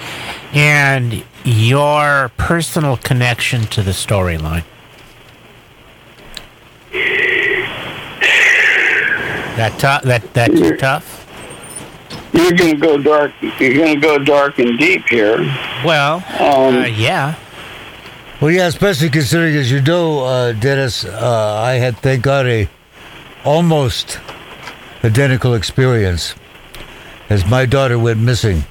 And 0.53 1.23
your 1.43 2.31
personal 2.37 2.97
connection 2.97 3.63
to 3.67 3.81
the 3.81 3.91
storyline. 3.91 4.63
That 9.57 9.79
tough. 9.79 10.03
That 10.03 10.33
that 10.33 10.51
too 10.51 10.77
tough. 10.77 11.25
You're 12.33 12.51
going 12.51 12.75
to 12.75 12.79
go 12.79 12.97
dark. 12.99 13.31
You're 13.59 13.73
going 13.73 13.95
to 13.95 13.99
go 13.99 14.17
dark 14.19 14.59
and 14.59 14.77
deep 14.77 15.07
here. 15.09 15.37
Well, 15.83 16.17
Um, 16.39 16.83
uh, 16.83 16.85
yeah. 16.85 17.33
Well, 18.39 18.51
yeah, 18.51 18.67
especially 18.67 19.09
considering, 19.09 19.55
as 19.55 19.71
you 19.71 19.81
know, 19.81 20.23
uh, 20.23 20.51
Dennis, 20.51 21.03
uh, 21.03 21.55
I 21.59 21.73
had, 21.73 21.97
thank 21.97 22.21
God, 22.21 22.45
a 22.45 22.69
almost 23.43 24.19
identical 25.03 25.55
experience 25.55 26.35
as 27.31 27.47
my 27.47 27.65
daughter 27.65 27.97
went 27.97 28.19
missing. 28.19 28.65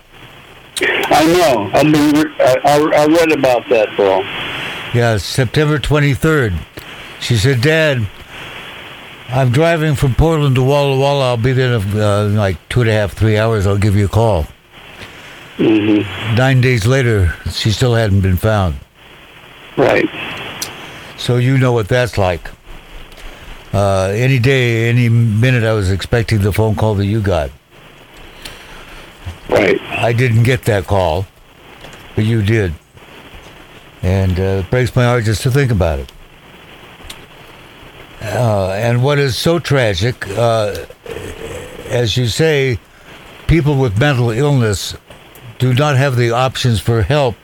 I 0.80 1.24
know. 1.38 1.70
I've 1.72 1.92
been. 1.92 2.32
I, 2.40 2.56
I 2.64 3.02
I 3.02 3.06
read 3.06 3.32
about 3.32 3.68
that, 3.70 3.96
Bill. 3.96 4.22
Yeah, 4.94 5.16
September 5.18 5.78
23rd. 5.78 6.58
She 7.20 7.36
said, 7.36 7.60
Dad, 7.60 8.06
I'm 9.28 9.50
driving 9.50 9.94
from 9.94 10.14
Portland 10.14 10.54
to 10.56 10.62
Walla 10.62 10.98
Walla. 10.98 11.28
I'll 11.30 11.36
be 11.36 11.52
there 11.52 11.74
in 11.74 12.00
uh, 12.00 12.28
like 12.32 12.56
two 12.68 12.82
and 12.82 12.90
a 12.90 12.92
half, 12.92 13.12
three 13.12 13.36
hours. 13.36 13.66
I'll 13.66 13.78
give 13.78 13.96
you 13.96 14.04
a 14.06 14.08
call. 14.08 14.46
Nine 15.58 16.60
days 16.60 16.86
later, 16.86 17.34
she 17.50 17.70
still 17.70 17.94
hadn't 17.94 18.20
been 18.20 18.36
found. 18.36 18.76
Right. 19.76 20.08
So 21.16 21.38
you 21.38 21.56
know 21.58 21.72
what 21.72 21.88
that's 21.88 22.18
like. 22.18 22.50
Uh, 23.72 24.12
any 24.14 24.38
day, 24.38 24.88
any 24.88 25.08
minute, 25.08 25.64
I 25.64 25.72
was 25.72 25.90
expecting 25.90 26.40
the 26.40 26.52
phone 26.52 26.76
call 26.76 26.94
that 26.96 27.06
you 27.06 27.20
got. 27.20 27.50
Right. 29.56 29.80
I 29.80 30.12
didn't 30.12 30.42
get 30.42 30.66
that 30.66 30.86
call, 30.86 31.26
but 32.14 32.26
you 32.26 32.42
did. 32.42 32.74
And 34.02 34.38
uh, 34.38 34.62
it 34.62 34.70
breaks 34.70 34.94
my 34.94 35.04
heart 35.04 35.24
just 35.24 35.42
to 35.44 35.50
think 35.50 35.70
about 35.70 35.98
it. 35.98 36.12
Uh, 38.20 38.68
and 38.72 39.02
what 39.02 39.18
is 39.18 39.34
so 39.34 39.58
tragic, 39.58 40.28
uh, 40.28 40.84
as 41.88 42.18
you 42.18 42.26
say, 42.26 42.78
people 43.46 43.78
with 43.78 43.98
mental 43.98 44.28
illness 44.28 44.94
do 45.58 45.72
not 45.72 45.96
have 45.96 46.16
the 46.16 46.32
options 46.32 46.78
for 46.78 47.00
help. 47.00 47.34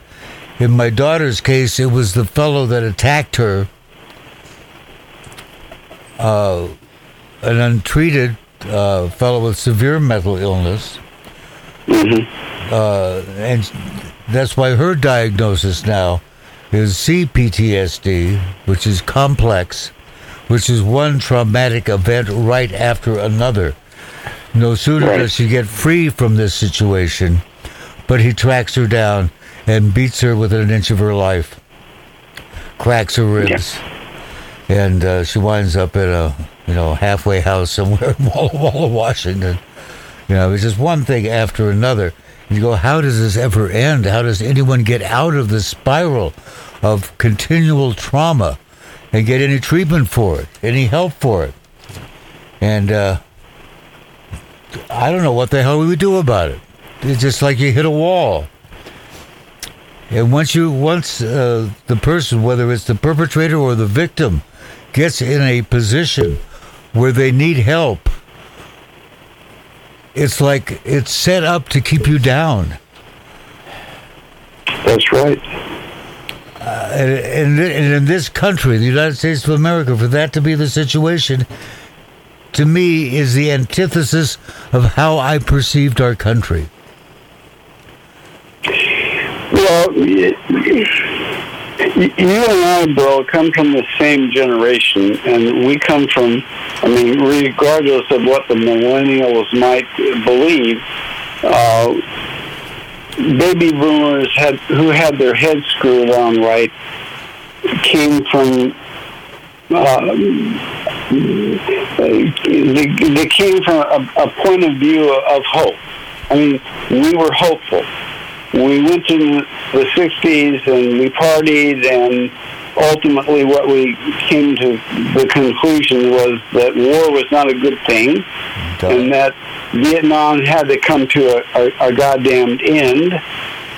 In 0.59 0.69
my 0.69 0.91
daughter's 0.91 1.41
case, 1.41 1.79
it 1.79 1.87
was 1.87 2.13
the 2.13 2.25
fellow 2.25 2.67
that 2.67 2.83
attacked 2.83 3.37
her, 3.37 3.67
uh, 6.19 6.67
an 7.41 7.59
untreated 7.59 8.37
uh, 8.65 9.09
fellow 9.09 9.43
with 9.43 9.57
severe 9.57 9.99
mental 9.99 10.37
illness 10.37 10.99
uh, 11.87 13.23
and 13.37 13.63
that's 14.29 14.55
why 14.57 14.71
her 14.75 14.95
diagnosis 14.95 15.85
now 15.85 16.21
is 16.71 16.93
CPTSD, 16.95 18.39
which 18.65 18.87
is 18.87 19.01
complex, 19.01 19.89
which 20.47 20.69
is 20.69 20.81
one 20.81 21.19
traumatic 21.19 21.89
event 21.89 22.29
right 22.31 22.71
after 22.71 23.19
another. 23.19 23.75
No 24.55 24.75
sooner 24.75 25.07
Right. 25.07 25.17
does 25.17 25.33
she 25.33 25.47
get 25.47 25.67
free 25.67 26.09
from 26.09 26.35
this 26.35 26.53
situation, 26.53 27.41
but 28.07 28.21
he 28.21 28.33
tracks 28.33 28.75
her 28.75 28.87
down 28.87 29.31
and 29.67 29.93
beats 29.93 30.21
her 30.21 30.35
within 30.35 30.61
an 30.61 30.71
inch 30.71 30.91
of 30.91 30.99
her 30.99 31.13
life, 31.13 31.59
cracks 32.77 33.15
her 33.15 33.25
ribs, 33.25 33.75
and 34.69 35.03
uh, 35.03 35.23
she 35.23 35.39
winds 35.39 35.75
up 35.75 35.95
in 35.95 36.07
a 36.09 36.35
you 36.67 36.73
know 36.73 36.93
halfway 36.93 37.39
house 37.39 37.71
somewhere 37.71 38.15
in 38.17 38.25
Walla 38.35 38.49
Walla, 38.53 38.87
Washington. 38.87 39.57
You 40.33 40.39
know, 40.39 40.51
it's 40.51 40.63
just 40.63 40.79
one 40.79 41.05
thing 41.05 41.27
after 41.27 41.69
another. 41.69 42.11
And 42.49 42.57
you 42.57 42.63
go, 42.63 42.73
how 42.73 43.01
does 43.01 43.19
this 43.19 43.37
ever 43.37 43.69
end? 43.69 44.07
How 44.07 44.23
does 44.23 44.41
anyone 44.41 44.83
get 44.83 45.03
out 45.03 45.35
of 45.35 45.49
the 45.49 45.61
spiral 45.61 46.33
of 46.81 47.15
continual 47.19 47.93
trauma 47.93 48.57
and 49.11 49.27
get 49.27 49.41
any 49.41 49.59
treatment 49.59 50.07
for 50.07 50.41
it, 50.41 50.47
any 50.63 50.87
help 50.87 51.13
for 51.13 51.43
it? 51.45 51.53
And 52.61 52.91
uh, 52.91 53.19
I 54.89 55.11
don't 55.11 55.21
know 55.21 55.33
what 55.33 55.51
the 55.51 55.61
hell 55.61 55.79
we 55.79 55.85
would 55.85 55.99
do 55.99 56.17
about 56.17 56.49
it. 56.49 56.59
It's 57.03 57.21
just 57.21 57.43
like 57.43 57.59
you 57.59 57.71
hit 57.71 57.85
a 57.85 57.91
wall. 57.91 58.47
And 60.09 60.31
once 60.31 60.55
you, 60.55 60.71
once 60.71 61.21
uh, 61.21 61.69
the 61.85 61.95
person, 61.95 62.41
whether 62.41 62.71
it's 62.71 62.85
the 62.85 62.95
perpetrator 62.95 63.57
or 63.57 63.75
the 63.75 63.85
victim, 63.85 64.41
gets 64.93 65.21
in 65.21 65.43
a 65.43 65.61
position 65.61 66.39
where 66.91 67.11
they 67.11 67.31
need 67.31 67.57
help, 67.57 68.09
it's 70.15 70.39
like 70.41 70.81
it's 70.85 71.11
set 71.11 71.43
up 71.43 71.69
to 71.69 71.81
keep 71.81 72.07
you 72.07 72.19
down. 72.19 72.77
That's 74.85 75.11
right. 75.11 75.39
Uh, 76.59 76.89
and, 76.93 77.11
and, 77.11 77.59
and 77.59 77.93
in 77.93 78.05
this 78.05 78.29
country, 78.29 78.77
the 78.77 78.85
United 78.85 79.15
States 79.15 79.43
of 79.43 79.49
America, 79.49 79.97
for 79.97 80.07
that 80.07 80.31
to 80.33 80.41
be 80.41 80.55
the 80.55 80.69
situation, 80.69 81.45
to 82.53 82.65
me, 82.65 83.17
is 83.17 83.33
the 83.33 83.51
antithesis 83.51 84.37
of 84.71 84.93
how 84.93 85.17
I 85.17 85.39
perceived 85.39 85.99
our 85.99 86.15
country. 86.15 86.69
Well, 89.51 89.89
you 91.79 92.43
and 92.43 92.65
I, 92.65 92.93
bro, 92.93 93.23
come 93.23 93.51
from 93.51 93.71
the 93.71 93.85
same 93.97 94.31
generation, 94.31 95.17
and 95.25 95.65
we 95.65 95.79
come 95.79 96.07
from, 96.07 96.43
I 96.81 96.87
mean, 96.87 97.19
regardless 97.19 98.09
of 98.11 98.23
what 98.25 98.47
the 98.47 98.55
millennials 98.55 99.51
might 99.59 99.87
believe, 100.25 100.81
uh, 101.43 101.93
baby 103.17 103.71
boomers 103.71 104.35
had 104.35 104.55
who 104.61 104.89
had 104.89 105.17
their 105.17 105.33
heads 105.33 105.65
screwed 105.67 106.11
on 106.11 106.41
right 106.41 106.71
came 107.81 108.23
from. 108.25 108.75
Uh, 109.69 110.15
they, 111.09 112.87
they 112.87 113.25
came 113.27 113.63
from 113.63 113.77
a, 113.77 114.09
a 114.17 114.29
point 114.43 114.63
of 114.63 114.75
view 114.77 115.13
of 115.13 115.43
hope. 115.45 115.75
I 116.29 116.35
mean, 116.35 116.61
we 116.89 117.15
were 117.15 117.31
hopeful 117.31 117.83
we 118.53 118.81
went 118.81 119.05
to 119.07 119.17
the 119.73 119.85
60s 119.95 120.67
and 120.67 120.99
we 120.99 121.09
partied 121.09 121.85
and 121.85 122.31
ultimately 122.77 123.43
what 123.43 123.67
we 123.67 123.95
came 124.29 124.55
to 124.55 124.77
the 125.15 125.27
conclusion 125.31 126.11
was 126.11 126.39
that 126.53 126.75
war 126.75 127.11
was 127.11 127.25
not 127.31 127.49
a 127.49 127.53
good 127.53 127.79
thing 127.85 128.23
and 128.81 129.11
that 129.11 129.33
Vietnam 129.73 130.41
had 130.41 130.63
to 130.63 130.77
come 130.77 131.07
to 131.07 131.37
a, 131.37 131.61
a, 131.61 131.89
a 131.89 131.93
goddamn 131.93 132.59
end 132.63 133.13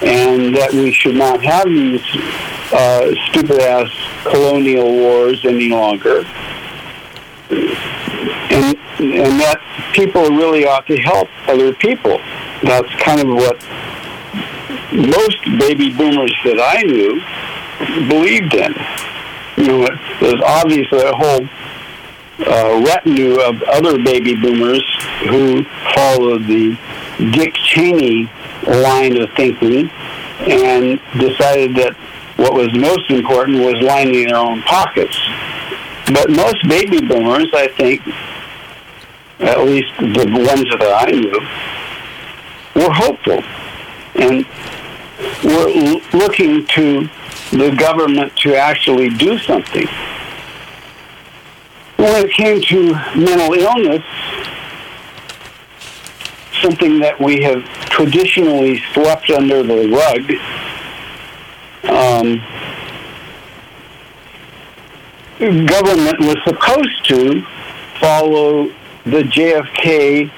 and 0.01 0.55
that 0.55 0.71
we 0.73 0.91
should 0.91 1.15
not 1.15 1.41
have 1.43 1.65
these 1.65 2.03
uh, 2.73 3.13
stupid 3.27 3.61
ass 3.61 3.89
colonial 4.23 4.91
wars 4.91 5.45
any 5.45 5.69
longer. 5.69 6.25
And 7.49 8.77
and 8.97 9.39
that 9.39 9.61
people 9.93 10.23
really 10.23 10.65
ought 10.65 10.87
to 10.87 10.97
help 10.97 11.29
other 11.47 11.73
people. 11.73 12.19
That's 12.63 12.89
kind 12.95 13.21
of 13.21 13.27
what 13.27 13.61
most 14.91 15.43
baby 15.59 15.93
boomers 15.93 16.35
that 16.43 16.59
I 16.59 16.81
knew 16.83 17.21
believed 18.07 18.53
in. 18.53 18.73
You 19.57 19.67
know, 19.67 19.87
there's 20.19 20.41
obviously 20.41 21.01
a 21.01 21.13
whole 21.15 21.47
uh, 22.39 22.83
retinue 22.85 23.39
of 23.39 23.61
other 23.63 23.97
baby 24.03 24.35
boomers 24.35 24.83
who 25.29 25.63
followed 25.95 26.45
the 26.45 26.77
Dick 27.31 27.53
Cheney 27.53 28.29
line 28.67 29.17
of 29.17 29.31
thinking 29.33 29.89
and 30.39 30.99
decided 31.17 31.75
that 31.75 31.95
what 32.35 32.53
was 32.53 32.73
most 32.77 33.09
important 33.09 33.59
was 33.59 33.81
lining 33.81 34.27
their 34.27 34.35
own 34.35 34.61
pockets. 34.63 35.17
But 36.07 36.29
most 36.29 36.67
baby 36.67 36.99
boomers, 37.01 37.49
I 37.53 37.67
think, 37.67 38.01
at 39.39 39.59
least 39.65 39.91
the 39.97 40.25
ones 40.27 40.69
that 40.77 41.07
I 41.07 41.11
knew, 41.11 41.39
were 42.75 42.93
hopeful. 42.93 43.41
And 44.15 44.45
we're 45.43 46.01
looking 46.13 46.65
to 46.67 47.09
the 47.51 47.75
government 47.77 48.35
to 48.37 48.55
actually 48.55 49.09
do 49.09 49.37
something. 49.39 49.87
When 51.97 52.25
it 52.25 52.31
came 52.31 52.61
to 52.61 52.93
mental 53.15 53.53
illness, 53.53 54.03
something 56.61 56.99
that 56.99 57.19
we 57.19 57.41
have 57.43 57.63
traditionally 57.89 58.81
swept 58.93 59.29
under 59.29 59.63
the 59.63 59.87
rug, 59.89 60.31
um, 61.89 62.41
government 65.65 66.19
was 66.19 66.37
supposed 66.45 67.05
to 67.05 67.41
follow 67.99 68.65
the 69.05 69.21
JFK 69.21 70.31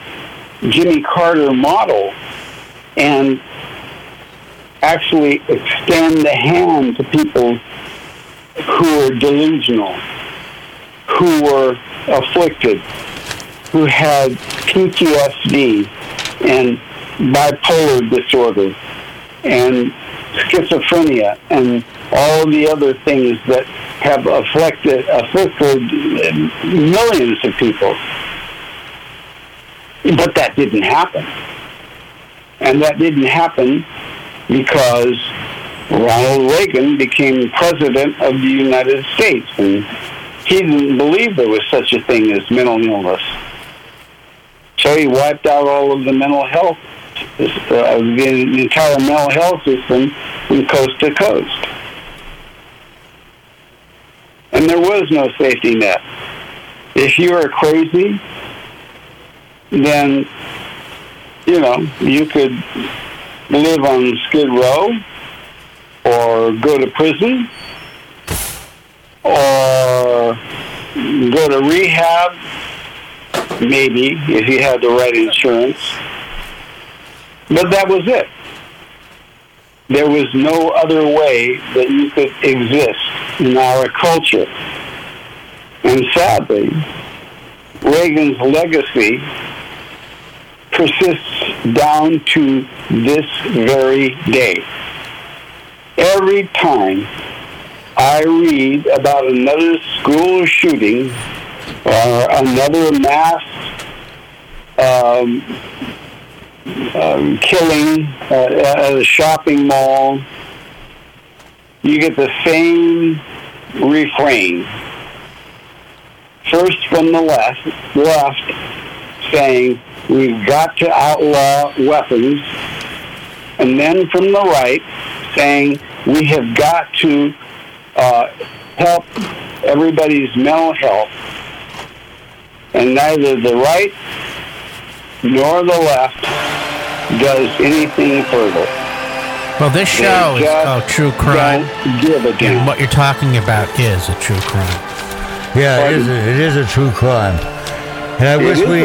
Jimmy 0.69 1.01
Carter 1.01 1.51
model 1.53 2.13
and 2.97 3.39
actually 4.81 5.41
extend 5.47 6.17
the 6.25 6.35
hand 6.35 6.97
to 6.97 7.03
people 7.05 7.57
who 8.63 8.97
were 8.97 9.11
delusional, 9.15 9.93
who 11.07 11.43
were 11.43 11.79
afflicted, 12.07 12.79
who 13.71 13.85
had 13.85 14.31
PTSD 14.31 15.87
and 16.41 16.79
bipolar 17.33 18.09
disorder 18.09 18.75
and 19.43 19.91
schizophrenia 20.33 21.37
and 21.49 21.83
all 22.11 22.47
the 22.47 22.67
other 22.67 22.93
things 22.93 23.39
that 23.47 23.65
have 23.65 24.25
afflicted 24.27 25.07
afflicted 25.09 25.81
millions 26.63 27.43
of 27.43 27.53
people. 27.55 27.95
But 30.03 30.35
that 30.35 30.53
didn't 30.55 30.83
happen. 30.83 31.25
And 32.59 32.81
that 32.81 32.97
didn't 32.97 33.25
happen 33.25 33.85
because 34.47 35.17
Ronald 35.89 36.51
Reagan 36.51 36.97
became 36.97 37.49
president 37.51 38.19
of 38.21 38.33
the 38.33 38.47
United 38.47 39.05
States. 39.15 39.47
And 39.57 39.83
he 40.45 40.61
didn't 40.61 40.97
believe 40.97 41.35
there 41.35 41.49
was 41.49 41.61
such 41.69 41.93
a 41.93 42.01
thing 42.01 42.31
as 42.31 42.49
mental 42.49 42.81
illness. 42.81 43.21
So 44.77 44.95
he 44.95 45.07
wiped 45.07 45.45
out 45.45 45.67
all 45.67 45.91
of 45.91 46.03
the 46.03 46.13
mental 46.13 46.45
health, 46.45 46.77
uh, 47.39 47.97
the 47.97 48.61
entire 48.61 48.99
mental 48.99 49.29
health 49.29 49.63
system 49.63 50.11
from 50.47 50.67
coast 50.67 50.99
to 50.99 51.13
coast. 51.13 51.65
And 54.51 54.69
there 54.69 54.79
was 54.79 55.09
no 55.11 55.27
safety 55.37 55.75
net. 55.75 56.01
If 56.95 57.19
you 57.19 57.33
were 57.33 57.49
crazy, 57.49 58.19
then, 59.69 60.27
you 61.45 61.59
know, 61.59 61.87
you 61.99 62.25
could 62.25 62.63
live 63.49 63.83
on 63.83 64.17
Skid 64.27 64.49
Row 64.49 64.89
or 66.05 66.51
go 66.53 66.77
to 66.77 66.87
prison 66.91 67.49
or 69.23 70.37
go 70.95 71.47
to 71.49 71.59
rehab, 71.69 72.33
maybe, 73.61 74.13
if 74.27 74.47
you 74.47 74.61
had 74.61 74.81
the 74.81 74.89
right 74.89 75.15
insurance. 75.15 75.79
But 77.49 77.69
that 77.71 77.87
was 77.87 78.07
it. 78.07 78.27
There 79.89 80.09
was 80.09 80.33
no 80.33 80.69
other 80.69 81.05
way 81.05 81.57
that 81.73 81.89
you 81.89 82.09
could 82.11 82.33
exist 82.43 82.99
in 83.39 83.57
our 83.57 83.87
culture. 83.87 84.47
And 85.83 86.05
sadly, 86.13 86.71
Reagan's 87.81 88.37
legacy 88.39 89.21
persists 90.71 91.36
down 91.73 92.19
to 92.33 92.67
this 92.89 93.25
very 93.51 94.09
day. 94.31 94.63
Every 95.97 96.47
time 96.47 97.07
I 97.97 98.23
read 98.23 98.85
about 98.87 99.27
another 99.27 99.79
school 99.99 100.45
shooting 100.45 101.09
or 101.85 102.27
another 102.29 102.91
mass 102.99 103.43
um, 104.77 105.41
um, 106.93 107.37
killing 107.39 108.05
uh, 108.29 108.33
at 108.33 108.93
a 108.93 109.03
shopping 109.03 109.67
mall, 109.67 110.21
you 111.81 111.99
get 111.99 112.15
the 112.15 112.31
same 112.45 113.19
refrain. 113.75 114.67
First 116.51 116.87
from 116.87 117.11
the 117.11 117.21
left, 117.21 117.65
left, 117.95 118.51
saying 119.31 119.79
we've 120.09 120.45
got 120.45 120.77
to 120.77 120.91
outlaw 120.91 121.73
weapons, 121.79 122.41
and 123.59 123.79
then 123.79 124.09
from 124.09 124.31
the 124.31 124.41
right, 124.41 124.81
saying 125.35 125.79
we 126.05 126.25
have 126.25 126.55
got 126.55 126.93
to 126.95 127.33
uh, 127.95 128.27
help 128.77 129.05
everybody's 129.63 130.35
mental 130.35 130.73
health. 130.73 131.09
And 132.73 132.93
neither 132.93 133.39
the 133.39 133.55
right 133.55 133.93
nor 135.23 135.63
the 135.63 135.79
left 135.79 136.21
does 137.19 137.49
anything 137.59 138.23
further. 138.25 138.67
Well, 139.59 139.71
this 139.71 139.89
show 139.89 140.37
is 140.37 140.45
called 140.63 140.83
True 140.83 141.11
Crime. 141.11 141.61
Give 141.99 142.23
a 142.25 142.37
damn. 142.37 142.57
And 142.57 142.67
what 142.67 142.77
you're 142.79 142.87
talking 142.87 143.37
about 143.37 143.67
is 143.79 144.07
a 144.09 144.13
true 144.19 144.39
crime. 144.41 144.67
Yeah, 145.55 145.89
it 145.89 145.93
is, 145.93 146.07
a, 146.07 146.29
it 146.29 146.39
is 146.39 146.55
a 146.57 146.65
true 146.65 146.91
crime. 146.91 147.56
And 148.19 148.27
I 148.27 148.35
It 148.41 148.45
wish 148.45 148.59
we. 148.67 148.81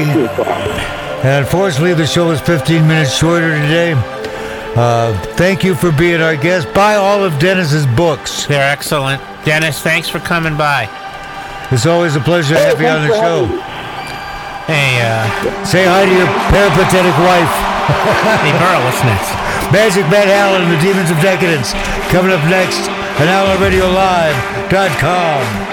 And 1.24 1.44
unfortunately, 1.44 1.94
the 1.94 2.06
show 2.06 2.30
is 2.32 2.40
15 2.40 2.86
minutes 2.86 3.14
shorter 3.16 3.54
today. 3.54 3.94
Uh, 4.74 5.12
thank 5.36 5.62
you 5.64 5.74
for 5.74 5.90
being 5.92 6.20
our 6.20 6.36
guest. 6.36 6.72
Buy 6.74 6.94
all 6.96 7.22
of 7.24 7.38
Dennis's 7.38 7.86
books. 7.94 8.46
They're 8.46 8.68
excellent. 8.70 9.22
Dennis, 9.44 9.80
thanks 9.82 10.08
for 10.08 10.18
coming 10.18 10.56
by. 10.56 10.88
It's 11.70 11.86
always 11.86 12.16
a 12.16 12.20
pleasure 12.20 12.54
to 12.54 12.60
Hey, 12.60 12.66
have 12.68 12.80
you 12.80 12.88
on 12.88 13.02
the 13.08 13.14
show. 13.14 13.46
Hey, 14.66 15.00
uh, 15.02 15.26
Say 15.64 15.84
hi 15.84 16.04
to 16.04 16.10
your 16.12 16.26
peripatetic 16.52 17.16
wife. 17.24 17.52
hey, 18.42 18.52
Burl, 18.60 18.80
what's 18.84 19.02
next? 19.04 19.30
Magic 19.72 20.06
Matt 20.12 20.28
Allen 20.28 20.62
and 20.62 20.70
the 20.72 20.78
Demons 20.84 21.10
of 21.10 21.18
Decadence. 21.20 21.72
Coming 22.12 22.32
up 22.32 22.44
next 22.48 22.88
on 23.20 23.26
OutLawRadioLive.com. 23.28 25.71